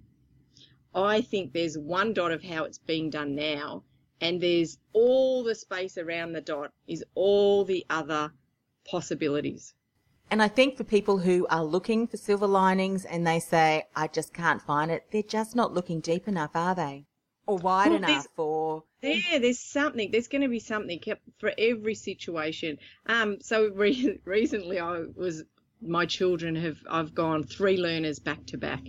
I 0.95 1.21
think 1.21 1.53
there's 1.53 1.77
one 1.77 2.13
dot 2.13 2.31
of 2.31 2.43
how 2.43 2.63
it's 2.63 2.79
being 2.79 3.11
done 3.11 3.35
now, 3.35 3.83
and 4.19 4.41
there's 4.41 4.79
all 4.93 5.43
the 5.43 5.55
space 5.55 5.97
around 5.97 6.33
the 6.33 6.41
dot 6.41 6.73
is 6.87 7.03
all 7.13 7.63
the 7.63 7.85
other 7.89 8.31
possibilities. 8.89 9.75
And 10.31 10.41
I 10.41 10.47
think 10.47 10.75
for 10.75 10.85
people 10.85 11.19
who 11.19 11.45
are 11.49 11.63
looking 11.63 12.07
for 12.07 12.17
silver 12.17 12.47
linings 12.47 13.05
and 13.05 13.27
they 13.27 13.39
say, 13.39 13.83
I 13.95 14.07
just 14.07 14.33
can't 14.33 14.61
find 14.61 14.89
it, 14.89 15.05
they're 15.11 15.21
just 15.21 15.55
not 15.55 15.73
looking 15.73 15.99
deep 15.99 16.27
enough, 16.27 16.51
are 16.55 16.73
they? 16.73 17.05
Or 17.51 17.57
wide 17.57 17.89
Well, 17.89 17.97
enough 17.97 18.27
or 18.37 18.83
Yeah, 19.01 19.39
there's 19.39 19.59
something. 19.59 20.09
There's 20.09 20.29
going 20.29 20.43
to 20.43 20.47
be 20.47 20.59
something 20.59 20.99
kept 20.99 21.23
for 21.37 21.51
every 21.57 21.95
situation. 21.95 22.77
Um, 23.07 23.41
so 23.41 23.67
re- 23.67 24.21
recently, 24.25 24.79
I 24.79 25.03
was 25.13 25.43
my 25.81 26.05
children 26.05 26.55
have 26.55 26.77
I've 26.89 27.13
gone 27.13 27.43
three 27.43 27.75
learners 27.75 28.19
back 28.19 28.45
to 28.47 28.57
back, 28.57 28.83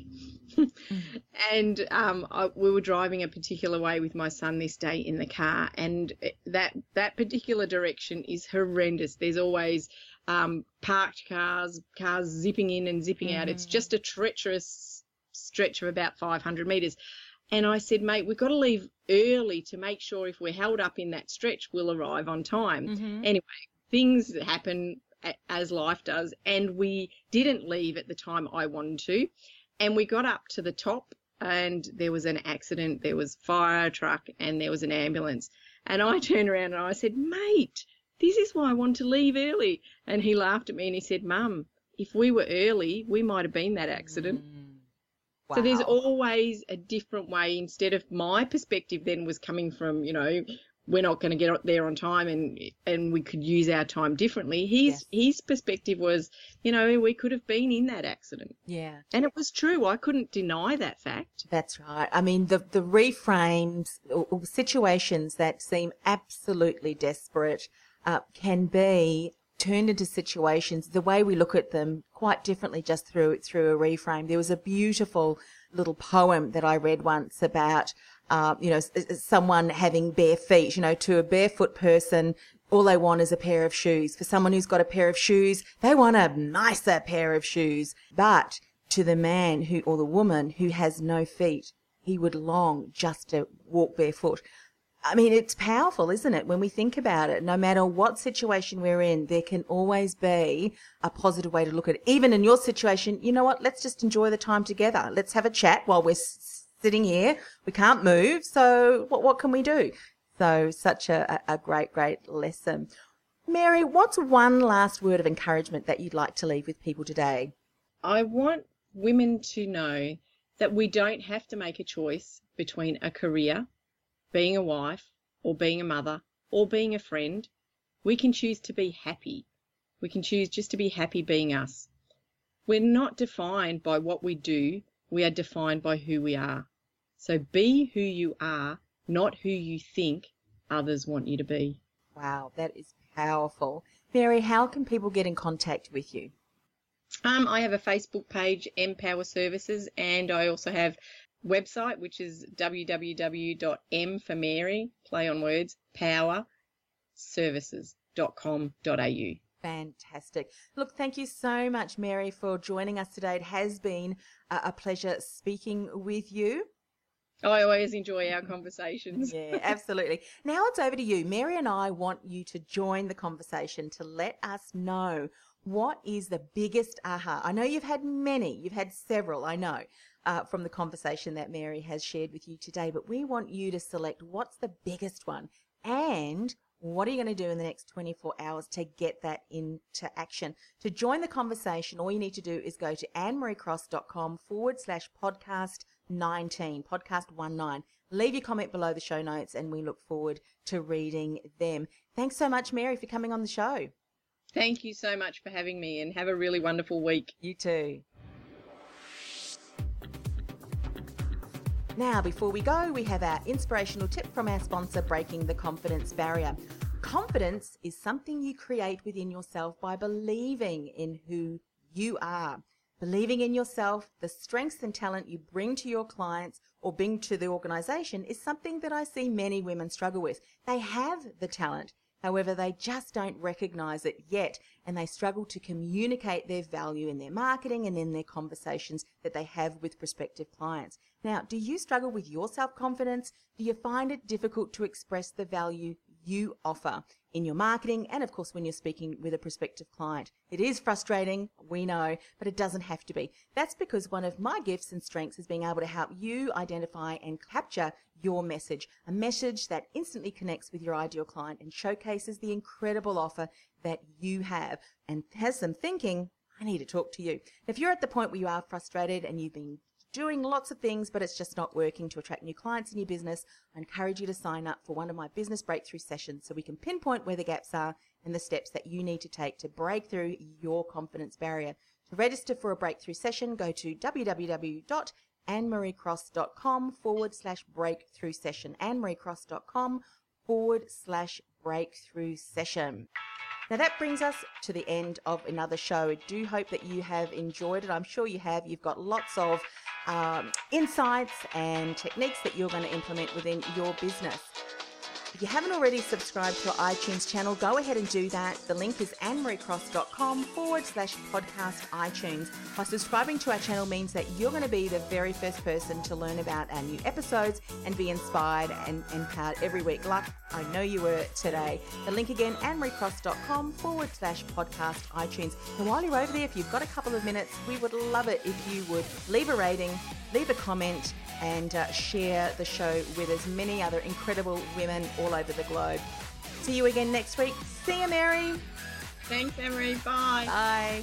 and 1.53 1.87
um, 1.91 2.25
I, 2.31 2.51
we 2.55 2.71
were 2.71 2.81
driving 2.81 3.25
a 3.25 3.29
particular 3.29 3.81
way 3.81 3.99
with 3.99 4.15
my 4.15 4.29
son 4.29 4.61
this 4.61 4.77
day 4.77 4.99
in 4.99 5.19
the 5.19 5.27
car, 5.27 5.69
and 5.75 6.13
that 6.47 6.73
that 6.95 7.17
particular 7.17 7.67
direction 7.67 8.23
is 8.23 8.47
horrendous. 8.47 9.17
There's 9.17 9.39
always 9.39 9.89
um, 10.29 10.65
parked 10.83 11.29
cars, 11.29 11.81
cars 11.99 12.29
zipping 12.29 12.71
in 12.71 12.87
and 12.87 13.03
zipping 13.03 13.35
out. 13.35 13.49
It's 13.49 13.67
just 13.67 13.93
a 13.93 13.99
treacherous 13.99 15.03
stretch 15.33 15.83
of 15.83 15.89
about 15.89 16.19
500 16.19 16.67
meters. 16.67 16.97
And 17.53 17.67
I 17.67 17.79
said, 17.79 18.01
mate, 18.01 18.27
we've 18.27 18.37
got 18.37 18.49
to 18.49 18.57
leave 18.57 18.89
early 19.11 19.61
to 19.69 19.77
make 19.77 20.01
sure 20.01 20.27
if 20.27 20.41
we're 20.41 20.55
held 20.55 20.81
up 20.81 20.99
in 20.99 21.11
that 21.11 21.31
stretch, 21.31 21.69
we'll 21.73 21.93
arrive 21.93 22.27
on 22.27 22.43
time. 22.43 22.89
Mm-hmm. 22.89 23.25
Anyway, 23.25 23.43
things 23.91 24.35
happen 24.43 25.01
as 25.49 25.71
life 25.71 26.03
does, 26.03 26.33
and 26.47 26.77
we 26.77 27.11
didn't 27.31 27.69
leave 27.69 27.99
at 27.99 28.09
the 28.09 28.15
time 28.15 28.49
I 28.53 28.67
wanted 28.67 29.01
to. 29.01 29.29
And 29.79 29.95
we 29.95 30.07
got 30.07 30.25
up 30.25 30.49
to 30.51 30.63
the 30.63 30.73
top, 30.73 31.15
and 31.43 31.87
there 31.95 32.11
was 32.11 32.25
an 32.25 32.39
accident. 32.47 33.03
There 33.03 33.17
was 33.17 33.37
fire 33.43 33.91
truck, 33.91 34.29
and 34.41 34.59
there 34.59 34.71
was 34.71 34.83
an 34.83 34.91
ambulance. 34.91 35.51
And 35.87 36.01
I 36.01 36.19
turned 36.21 36.49
around 36.49 36.73
and 36.73 36.83
I 36.83 36.93
said, 36.93 37.17
mate, 37.17 37.85
this 38.19 38.39
is 38.39 38.55
why 38.55 38.71
I 38.71 38.75
want 38.75 38.97
to 38.97 39.05
leave 39.05 39.37
early. 39.37 39.83
And 40.07 40.23
he 40.23 40.35
laughed 40.35 40.71
at 40.71 40.77
me 40.77 40.87
and 40.87 40.95
he 40.95 41.01
said, 41.01 41.25
Mum, 41.25 41.67
if 41.99 42.15
we 42.15 42.31
were 42.31 42.47
early, 42.49 43.05
we 43.07 43.23
might 43.23 43.45
have 43.45 43.53
been 43.53 43.75
that 43.75 43.89
accident. 43.89 44.43
Mm. 44.43 44.62
So 45.55 45.63
there's 45.63 45.81
always 45.81 46.65
a 46.69 46.77
different 46.77 47.29
way. 47.29 47.59
Instead 47.59 47.93
of 47.93 48.11
my 48.11 48.45
perspective, 48.45 49.03
then 49.05 49.25
was 49.25 49.39
coming 49.39 49.71
from, 49.71 50.05
you 50.05 50.13
know, 50.13 50.45
we're 50.87 51.03
not 51.03 51.21
going 51.21 51.31
to 51.31 51.37
get 51.37 51.65
there 51.65 51.87
on 51.87 51.95
time, 51.95 52.27
and 52.27 52.59
and 52.87 53.13
we 53.13 53.23
could 53.23 53.45
use 53.45 53.69
our 53.69 53.85
time 53.85 54.17
differently. 54.17 54.67
His 54.67 55.07
Yes. 55.13 55.27
his 55.27 55.41
perspective 55.41 55.99
was, 55.99 56.31
you 56.65 56.73
know, 56.73 56.99
we 56.99 57.15
could 57.15 57.33
have 57.33 57.47
been 57.47 57.71
in 57.71 57.87
that 57.87 58.05
accident, 58.05 58.57
Yeah. 58.67 59.03
and 59.13 59.25
it 59.25 59.33
was 59.37 59.51
true. 59.51 59.85
I 59.87 59.97
couldn't 59.97 60.33
deny 60.33 60.77
that 60.77 61.01
fact. 61.01 61.47
That's 61.51 61.79
right. 61.79 62.09
I 62.13 62.21
mean, 62.21 62.47
the 62.47 62.59
the 62.59 62.83
reframes 62.83 64.01
or, 64.11 64.27
or 64.31 64.45
situations 64.45 65.37
that 65.37 65.63
seem 65.63 65.93
absolutely 66.05 66.95
desperate 66.95 67.69
uh, 68.05 68.21
can 68.35 68.67
be 68.67 69.33
turned 69.63 69.89
into 69.89 70.05
situations. 70.05 70.89
The 70.89 71.01
way 71.01 71.23
we 71.23 71.37
look 71.37 71.55
at 71.55 71.71
them 71.71 72.03
quite 72.13 72.43
differently 72.43 72.83
just 72.83 73.07
through 73.07 73.39
through 73.39 73.73
a 73.73 73.79
reframe. 73.79 74.27
There 74.27 74.37
was 74.39 74.51
a 74.51 74.57
beautiful 74.57 75.39
little 75.73 75.95
poem 75.95 76.51
that 76.51 76.65
I 76.65 76.77
read 76.77 77.03
once 77.03 77.43
about, 77.43 77.95
uh, 78.29 78.57
you 78.61 78.71
know, 78.71 78.81
someone 79.15 79.71
having 79.71 80.11
bare 80.11 80.37
feet. 80.37 80.77
You 80.77 80.83
know, 80.83 80.95
to 80.95 81.19
a 81.19 81.23
barefoot 81.23 81.75
person. 81.75 82.35
All 82.71 82.83
they 82.83 82.97
want 82.97 83.21
is 83.21 83.33
a 83.33 83.37
pair 83.37 83.65
of 83.65 83.75
shoes. 83.75 84.17
For 84.17 84.25
someone 84.25 84.53
who's 84.53 84.67
got 84.67 84.81
a 84.81 84.85
pair 84.97 85.09
of 85.09 85.17
shoes, 85.17 85.63
they 85.81 85.95
want 85.95 86.17
a 86.17 86.29
nicer 86.37 87.01
pair 87.01 87.35
of 87.35 87.45
shoes. 87.45 87.95
But 88.17 88.61
to 88.89 89.05
the 89.05 89.17
man 89.17 89.63
who 89.63 89.81
or 89.83 89.97
the 89.97 90.05
woman 90.05 90.51
who 90.51 90.69
has 90.71 91.01
no 91.01 91.25
feet, 91.25 91.73
he 92.01 92.19
would 92.19 92.35
long 92.35 92.89
just 92.93 93.29
to 93.31 93.47
walk 93.67 93.97
barefoot. 93.97 94.43
I 95.05 95.17
mean, 95.17 95.33
it's 95.33 95.55
powerful, 95.57 96.11
isn't 96.11 96.35
it? 96.35 96.47
When 96.47 96.61
we 96.61 96.69
think 96.69 96.97
about 96.97 97.29
it, 97.29 97.43
no 97.43 97.57
matter 97.57 97.85
what 97.85 98.19
situation 98.19 98.81
we're 98.81 99.03
in, 99.03 99.27
there 99.27 99.43
can 99.43 99.65
always 99.69 100.15
be 100.15 100.75
a 101.03 101.11
positive 101.11 101.53
way 101.53 101.65
to 101.65 101.73
look 101.73 101.89
at 101.89 101.97
it. 101.97 102.03
Even 102.07 102.33
in 102.33 102.45
your 102.45 102.57
situation, 102.57 103.19
you 103.21 103.33
know 103.33 103.43
what? 103.43 103.63
Let's 103.63 103.83
just 103.83 104.05
enjoy 104.05 104.31
the 104.31 104.37
time 104.37 104.63
together. 104.63 105.11
Let's 105.13 105.33
have 105.33 105.45
a 105.45 105.51
chat 105.51 105.83
while 105.87 106.03
we're 106.03 106.15
sitting 106.15 107.03
here. 107.03 107.37
We 107.67 107.73
can't 107.73 108.05
move. 108.05 108.45
So 108.45 109.07
what, 109.09 109.25
what 109.25 109.41
can 109.41 109.51
we 109.51 109.63
do? 109.63 109.91
So 110.39 110.71
such 110.71 111.09
a, 111.09 111.41
a 111.49 111.55
a 111.55 111.59
great, 111.59 111.93
great 111.93 112.29
lesson. 112.29 112.89
Mary, 113.47 113.83
what's 113.83 114.19
one 114.19 114.61
last 114.61 115.03
word 115.03 115.21
of 115.21 115.27
encouragement 115.27 115.87
that 115.87 116.01
you'd 116.01 116.15
like 116.15 116.37
to 116.37 116.47
leave 116.47 116.67
with 116.67 116.83
people 116.83 117.05
today? 117.05 117.53
I 118.05 118.23
want 118.23 118.65
women 118.95 119.41
to 119.41 119.67
know 119.67 120.17
that 120.59 120.73
we 120.73 120.87
don't 120.87 121.21
have 121.21 121.47
to 121.49 121.57
make 121.57 121.81
a 121.81 121.85
choice 121.85 122.41
between 122.57 122.99
a 123.03 123.11
career, 123.11 123.67
being 124.33 124.57
a 124.57 124.63
wife, 124.63 125.11
or 125.43 125.55
being 125.55 125.81
a 125.81 125.85
mother, 125.85 126.23
or 126.51 126.67
being 126.67 126.95
a 126.95 126.99
friend. 126.99 127.49
We 128.03 128.17
can 128.17 128.33
choose 128.33 128.59
to 128.61 128.73
be 128.73 128.91
happy. 128.91 129.47
We 130.01 130.09
can 130.09 130.23
choose 130.23 130.49
just 130.49 130.73
to 130.73 130.77
be 130.77 130.89
happy 130.89 131.23
being 131.23 131.53
us. 131.53 131.89
We're 132.67 132.81
not 132.81 133.17
defined 133.17 133.83
by 133.83 133.99
what 133.99 134.23
we 134.25 134.35
do, 134.35 134.83
we 135.11 135.25
are 135.25 135.31
defined 135.31 135.83
by 135.83 135.99
who 135.99 136.23
we 136.23 136.35
are. 136.35 136.67
So 137.19 137.39
be 137.39 137.91
who 137.95 138.01
you 138.01 138.37
are, 138.41 138.81
not 139.07 139.37
who 139.37 139.51
you 139.51 139.79
think 139.79 140.33
others 140.71 141.07
want 141.07 141.29
you 141.29 141.37
to 141.37 141.45
be. 141.45 141.79
Wow, 142.17 142.51
that 142.57 142.77
is 142.77 142.95
powerful. 143.15 143.85
Mary, 144.15 144.41
how 144.41 144.67
can 144.67 144.85
people 144.85 145.11
get 145.11 145.27
in 145.27 145.35
contact 145.35 145.91
with 145.93 146.15
you? 146.15 146.31
Um, 147.25 147.47
I 147.47 147.61
have 147.61 147.73
a 147.73 147.79
Facebook 147.79 148.29
page, 148.29 148.67
Empower 148.77 149.25
Services, 149.25 149.89
and 149.99 150.31
I 150.31 150.49
also 150.49 150.73
have 150.73 150.97
website 151.45 151.99
which 151.99 152.21
is 152.21 152.47
www.m 152.55 154.19
for 154.19 154.35
Mary, 154.35 154.91
play 155.05 155.29
on 155.29 155.41
words, 155.41 155.77
power 155.95 156.47
services.com.au. 157.15 159.33
Fantastic. 159.63 160.51
Look, 160.77 160.97
thank 160.97 161.17
you 161.17 161.27
so 161.27 161.71
much, 161.71 161.97
Mary, 161.97 162.31
for 162.31 162.59
joining 162.59 162.99
us 162.99 163.09
today. 163.09 163.37
It 163.37 163.43
has 163.43 163.79
been 163.79 164.17
a, 164.51 164.61
a 164.65 164.73
pleasure 164.73 165.17
speaking 165.21 165.89
with 165.93 166.33
you. 166.33 166.65
I 167.45 167.63
always 167.63 167.93
enjoy 167.93 168.31
our 168.31 168.43
conversations. 168.43 169.33
Yeah, 169.43 169.59
absolutely. 169.63 170.21
Now 170.45 170.65
it's 170.67 170.79
over 170.79 170.95
to 170.95 171.03
you. 171.03 171.25
Mary 171.25 171.57
and 171.57 171.69
I 171.69 171.91
want 171.91 172.21
you 172.25 172.45
to 172.45 172.59
join 172.61 173.09
the 173.09 173.15
conversation 173.15 173.91
to 173.91 174.05
let 174.05 174.39
us 174.43 174.71
know 174.75 175.29
what 175.65 175.99
is 176.05 176.29
the 176.29 176.43
biggest 176.55 177.01
aha. 177.05 177.41
I 177.45 177.53
know 177.53 177.63
you've 177.63 177.83
had 177.83 178.05
many, 178.05 178.57
you've 178.57 178.73
had 178.73 178.93
several, 178.93 179.45
I 179.45 179.57
know, 179.57 179.81
uh, 180.27 180.45
from 180.45 180.63
the 180.63 180.69
conversation 180.69 181.35
that 181.35 181.51
Mary 181.51 181.81
has 181.81 182.05
shared 182.05 182.33
with 182.33 182.47
you 182.49 182.57
today, 182.57 182.91
but 182.91 183.09
we 183.09 183.25
want 183.25 183.51
you 183.51 183.71
to 183.71 183.81
select 183.81 184.23
what's 184.23 184.57
the 184.59 184.73
biggest 184.85 185.27
one 185.27 185.49
and 185.85 186.55
what 186.83 187.07
are 187.07 187.13
you 187.13 187.17
going 187.23 187.35
to 187.35 187.43
do 187.43 187.49
in 187.49 187.59
the 187.59 187.65
next 187.65 187.89
24 187.91 188.35
hours 188.41 188.67
to 188.69 188.85
get 188.85 189.23
that 189.23 189.43
into 189.51 190.11
action? 190.17 190.55
To 190.81 190.91
join 190.91 191.21
the 191.21 191.29
conversation, 191.29 192.01
all 192.01 192.11
you 192.11 192.19
need 192.19 192.35
to 192.35 192.43
do 192.43 192.61
is 192.65 192.77
go 192.77 192.97
to 192.97 193.09
annemariecross.com 193.15 194.39
forward 194.49 194.81
slash 194.81 195.09
podcast 195.23 195.85
19, 196.09 196.83
podcast 196.83 197.27
19. 197.37 197.85
Leave 198.11 198.35
your 198.35 198.43
comment 198.43 198.73
below 198.73 198.93
the 198.93 199.01
show 199.01 199.23
notes 199.23 199.55
and 199.55 199.71
we 199.71 199.81
look 199.81 200.01
forward 200.09 200.41
to 200.67 200.81
reading 200.81 201.39
them. 201.61 201.87
Thanks 202.17 202.37
so 202.37 202.49
much, 202.49 202.73
Mary, 202.73 202.97
for 202.97 203.07
coming 203.07 203.33
on 203.33 203.43
the 203.43 203.49
show. 203.49 203.89
Thank 204.53 204.83
you 204.83 204.93
so 204.93 205.17
much 205.17 205.41
for 205.43 205.51
having 205.51 205.81
me 205.81 206.01
and 206.01 206.13
have 206.15 206.27
a 206.29 206.37
really 206.37 206.61
wonderful 206.61 207.03
week. 207.03 207.33
You 207.41 207.55
too. 207.55 208.03
Now, 211.99 212.23
before 212.23 212.51
we 212.51 212.63
go, 212.63 212.91
we 212.91 213.05
have 213.05 213.23
our 213.23 213.39
inspirational 213.45 214.09
tip 214.09 214.27
from 214.33 214.49
our 214.49 214.59
sponsor, 214.61 215.03
Breaking 215.03 215.45
the 215.45 215.53
Confidence 215.53 216.11
Barrier. 216.11 216.57
Confidence 217.03 217.77
is 217.83 217.99
something 217.99 218.41
you 218.41 218.55
create 218.55 219.05
within 219.05 219.31
yourself 219.31 219.79
by 219.79 219.97
believing 219.97 220.89
in 220.89 221.21
who 221.29 221.61
you 221.93 222.17
are. 222.23 222.63
Believing 222.99 223.43
in 223.43 223.53
yourself, 223.53 224.09
the 224.23 224.29
strengths 224.29 224.83
and 224.83 224.95
talent 224.95 225.29
you 225.29 225.39
bring 225.53 225.77
to 225.77 225.89
your 225.91 226.07
clients 226.07 226.63
or 226.81 226.95
bring 226.95 227.19
to 227.21 227.37
the 227.37 227.49
organization 227.49 228.25
is 228.25 228.41
something 228.41 228.81
that 228.81 228.93
I 228.93 229.05
see 229.05 229.29
many 229.29 229.61
women 229.61 229.91
struggle 229.91 230.23
with. 230.23 230.41
They 230.67 230.79
have 230.79 231.27
the 231.41 231.49
talent, 231.49 231.93
However, 232.23 232.55
they 232.55 232.73
just 232.73 233.13
don't 233.13 233.37
recognize 233.39 234.05
it 234.05 234.25
yet 234.29 234.59
and 234.87 234.97
they 234.97 235.07
struggle 235.07 235.45
to 235.47 235.59
communicate 235.59 236.47
their 236.47 236.63
value 236.63 237.09
in 237.09 237.19
their 237.19 237.33
marketing 237.33 237.87
and 237.87 237.99
in 237.99 238.13
their 238.13 238.23
conversations 238.23 239.05
that 239.23 239.35
they 239.35 239.45
have 239.45 239.79
with 239.83 239.99
prospective 239.99 240.51
clients. 240.57 240.99
Now, 241.25 241.43
do 241.43 241.57
you 241.57 241.79
struggle 241.79 242.11
with 242.11 242.29
your 242.29 242.49
self 242.49 242.75
confidence? 242.75 243.33
Do 243.59 243.65
you 243.65 243.75
find 243.75 244.13
it 244.13 244.27
difficult 244.27 244.73
to 244.75 244.85
express 244.85 245.31
the 245.31 245.45
value 245.45 245.97
you 246.25 246.57
offer 246.65 247.05
in 247.33 247.45
your 247.45 247.55
marketing 247.55 248.07
and, 248.11 248.23
of 248.23 248.33
course, 248.33 248.55
when 248.55 248.65
you're 248.65 248.73
speaking 248.73 249.17
with 249.21 249.35
a 249.35 249.39
prospective 249.39 249.91
client? 249.91 250.33
It 250.51 250.61
is 250.61 250.79
frustrating, 250.79 251.49
we 251.69 251.87
know, 251.87 252.17
but 252.39 252.49
it 252.49 252.57
doesn't 252.57 252.83
have 252.83 253.05
to 253.07 253.15
be. 253.15 253.33
That's 253.55 253.75
because 253.75 254.11
one 254.11 254.25
of 254.25 254.39
my 254.39 254.61
gifts 254.61 254.93
and 254.93 255.03
strengths 255.03 255.39
is 255.39 255.47
being 255.47 255.63
able 255.63 255.81
to 255.81 255.87
help 255.87 256.11
you 256.19 256.53
identify 256.55 257.15
and 257.25 257.39
capture 257.51 257.93
your 258.23 258.43
message, 258.43 258.89
a 259.07 259.13
message 259.13 259.69
that 259.69 259.87
instantly 259.95 260.31
connects 260.31 260.71
with 260.73 260.83
your 260.83 260.95
ideal 260.95 261.25
client 261.25 261.61
and 261.61 261.73
showcases 261.73 262.39
the 262.39 262.53
incredible 262.53 263.19
offer 263.19 263.49
that 263.83 264.01
you 264.21 264.41
have 264.41 264.79
and 265.09 265.25
has 265.35 265.61
them 265.61 265.75
thinking, 265.75 266.31
I 266.61 266.65
need 266.65 266.79
to 266.79 266.85
talk 266.85 267.13
to 267.13 267.23
you. 267.23 267.41
If 267.67 267.79
you're 267.79 267.91
at 267.91 268.01
the 268.01 268.07
point 268.07 268.31
where 268.31 268.41
you 268.41 268.47
are 268.47 268.63
frustrated 268.69 269.25
and 269.25 269.41
you've 269.41 269.55
been 269.55 269.79
doing 270.13 270.43
lots 270.43 270.71
of 270.71 270.79
things, 270.79 271.11
but 271.11 271.23
it's 271.23 271.37
just 271.37 271.57
not 271.57 271.75
working 271.75 272.09
to 272.11 272.19
attract 272.19 272.43
new 272.43 272.55
clients 272.55 272.93
in 272.93 272.99
your 272.99 273.07
business, 273.07 273.47
I 273.75 273.79
encourage 273.79 274.21
you 274.21 274.27
to 274.27 274.35
sign 274.35 274.67
up 274.67 274.81
for 274.85 274.95
one 274.95 275.09
of 275.11 275.17
my 275.17 275.29
business 275.29 275.63
breakthrough 275.63 276.01
sessions 276.01 276.45
so 276.47 276.55
we 276.55 276.63
can 276.63 276.77
pinpoint 276.77 277.27
where 277.27 277.37
the 277.37 277.45
gaps 277.45 277.75
are 277.75 277.95
and 278.25 278.35
the 278.35 278.39
steps 278.39 278.71
that 278.71 278.87
you 278.87 279.03
need 279.03 279.21
to 279.23 279.29
take 279.29 279.59
to 279.59 279.69
break 279.69 280.09
through 280.09 280.37
your 280.61 280.85
confidence 280.85 281.37
barrier. 281.37 281.75
To 282.11 282.17
register 282.17 282.55
for 282.55 282.71
a 282.71 282.77
breakthrough 282.77 283.15
session, 283.15 283.57
go 283.57 283.73
to 283.73 283.95
www.annemariecross.com 283.95 286.93
forward 286.93 287.35
slash 287.35 287.65
breakthrough 287.75 288.33
session. 288.33 288.77
annemariecross.com 288.81 290.01
forward 290.47 290.91
slash 290.91 291.41
breakthrough 291.63 292.37
session. 292.37 293.09
Now 293.71 293.79
that 293.79 293.99
brings 293.99 294.21
us 294.21 294.45
to 294.63 294.73
the 294.75 294.87
end 294.87 295.21
of 295.25 295.41
another 295.47 295.79
show. 295.79 296.11
I 296.11 296.17
do 296.27 296.45
hope 296.45 296.69
that 296.69 296.85
you 296.85 297.01
have 297.01 297.33
enjoyed 297.33 297.85
it. 297.85 297.91
I'm 297.91 298.05
sure 298.05 298.27
you 298.27 298.39
have. 298.41 298.67
You've 298.67 298.83
got 298.83 299.01
lots 299.01 299.39
of 299.39 299.63
um, 300.07 300.53
insights 300.71 301.33
and 301.55 301.97
techniques 301.97 302.39
that 302.43 302.57
you're 302.57 302.69
going 302.69 302.83
to 302.83 302.93
implement 302.93 303.35
within 303.35 303.63
your 303.77 303.95
business. 304.01 304.39
If 305.43 305.49
you 305.49 305.55
haven't 305.57 305.73
already 305.73 305.99
subscribed 305.99 306.63
to 306.63 306.69
our 306.69 306.91
iTunes 306.91 307.29
channel, 307.29 307.57
go 307.57 307.79
ahead 307.79 307.97
and 307.97 308.09
do 308.11 308.29
that. 308.29 308.57
The 308.69 308.75
link 308.75 309.01
is 309.01 309.13
annemariecross.com 309.23 310.45
forward 310.45 310.85
slash 310.85 311.17
podcast 311.33 311.81
iTunes. 311.91 312.49
By 312.77 312.85
subscribing 312.85 313.41
to 313.41 313.51
our 313.51 313.59
channel 313.59 313.85
means 313.85 314.13
that 314.13 314.25
you're 314.39 314.53
going 314.53 314.63
to 314.63 314.69
be 314.69 314.87
the 314.87 315.01
very 315.11 315.33
first 315.33 315.65
person 315.65 316.01
to 316.05 316.15
learn 316.15 316.39
about 316.39 316.73
our 316.73 316.83
new 316.83 317.01
episodes 317.05 317.61
and 317.85 317.97
be 317.97 318.11
inspired 318.11 318.71
and 318.87 319.03
empowered 319.13 319.57
every 319.63 319.83
week, 319.83 320.09
like 320.09 320.23
I 320.53 320.63
know 320.73 320.83
you 320.83 321.03
were 321.03 321.25
today. 321.35 321.81
The 322.05 322.13
link 322.13 322.31
again, 322.31 322.55
annemariecross.com 322.61 323.73
forward 323.73 324.11
slash 324.15 324.45
podcast 324.45 325.09
iTunes. 325.09 325.57
And 325.81 325.89
while 325.89 326.05
you're 326.05 326.17
over 326.17 326.33
there, 326.33 326.45
if 326.45 326.57
you've 326.57 326.71
got 326.71 326.83
a 326.83 326.87
couple 326.87 327.17
of 327.17 327.25
minutes, 327.25 327.53
we 327.67 327.79
would 327.79 327.95
love 327.95 328.29
it 328.29 328.43
if 328.45 328.73
you 328.73 328.85
would 328.85 329.05
leave 329.29 329.49
a 329.49 329.57
rating, 329.57 329.91
leave 330.33 330.51
a 330.51 330.55
comment, 330.55 331.15
and 331.43 331.75
uh, 331.75 331.91
share 331.91 332.53
the 332.57 332.65
show 332.65 333.03
with 333.17 333.29
as 333.29 333.47
many 333.49 333.83
other 333.83 333.99
incredible 334.01 334.61
women 334.77 335.05
all 335.19 335.32
all 335.33 335.39
over 335.39 335.53
the 335.53 335.63
globe. 335.65 336.01
See 336.63 336.77
you 336.77 336.87
again 336.87 337.11
next 337.11 337.39
week. 337.39 337.55
See 337.85 338.01
you, 338.01 338.09
Mary. 338.09 338.55
Thanks, 339.25 339.59
Emery. 339.59 339.95
Bye. 340.05 340.45
Bye. 340.47 341.03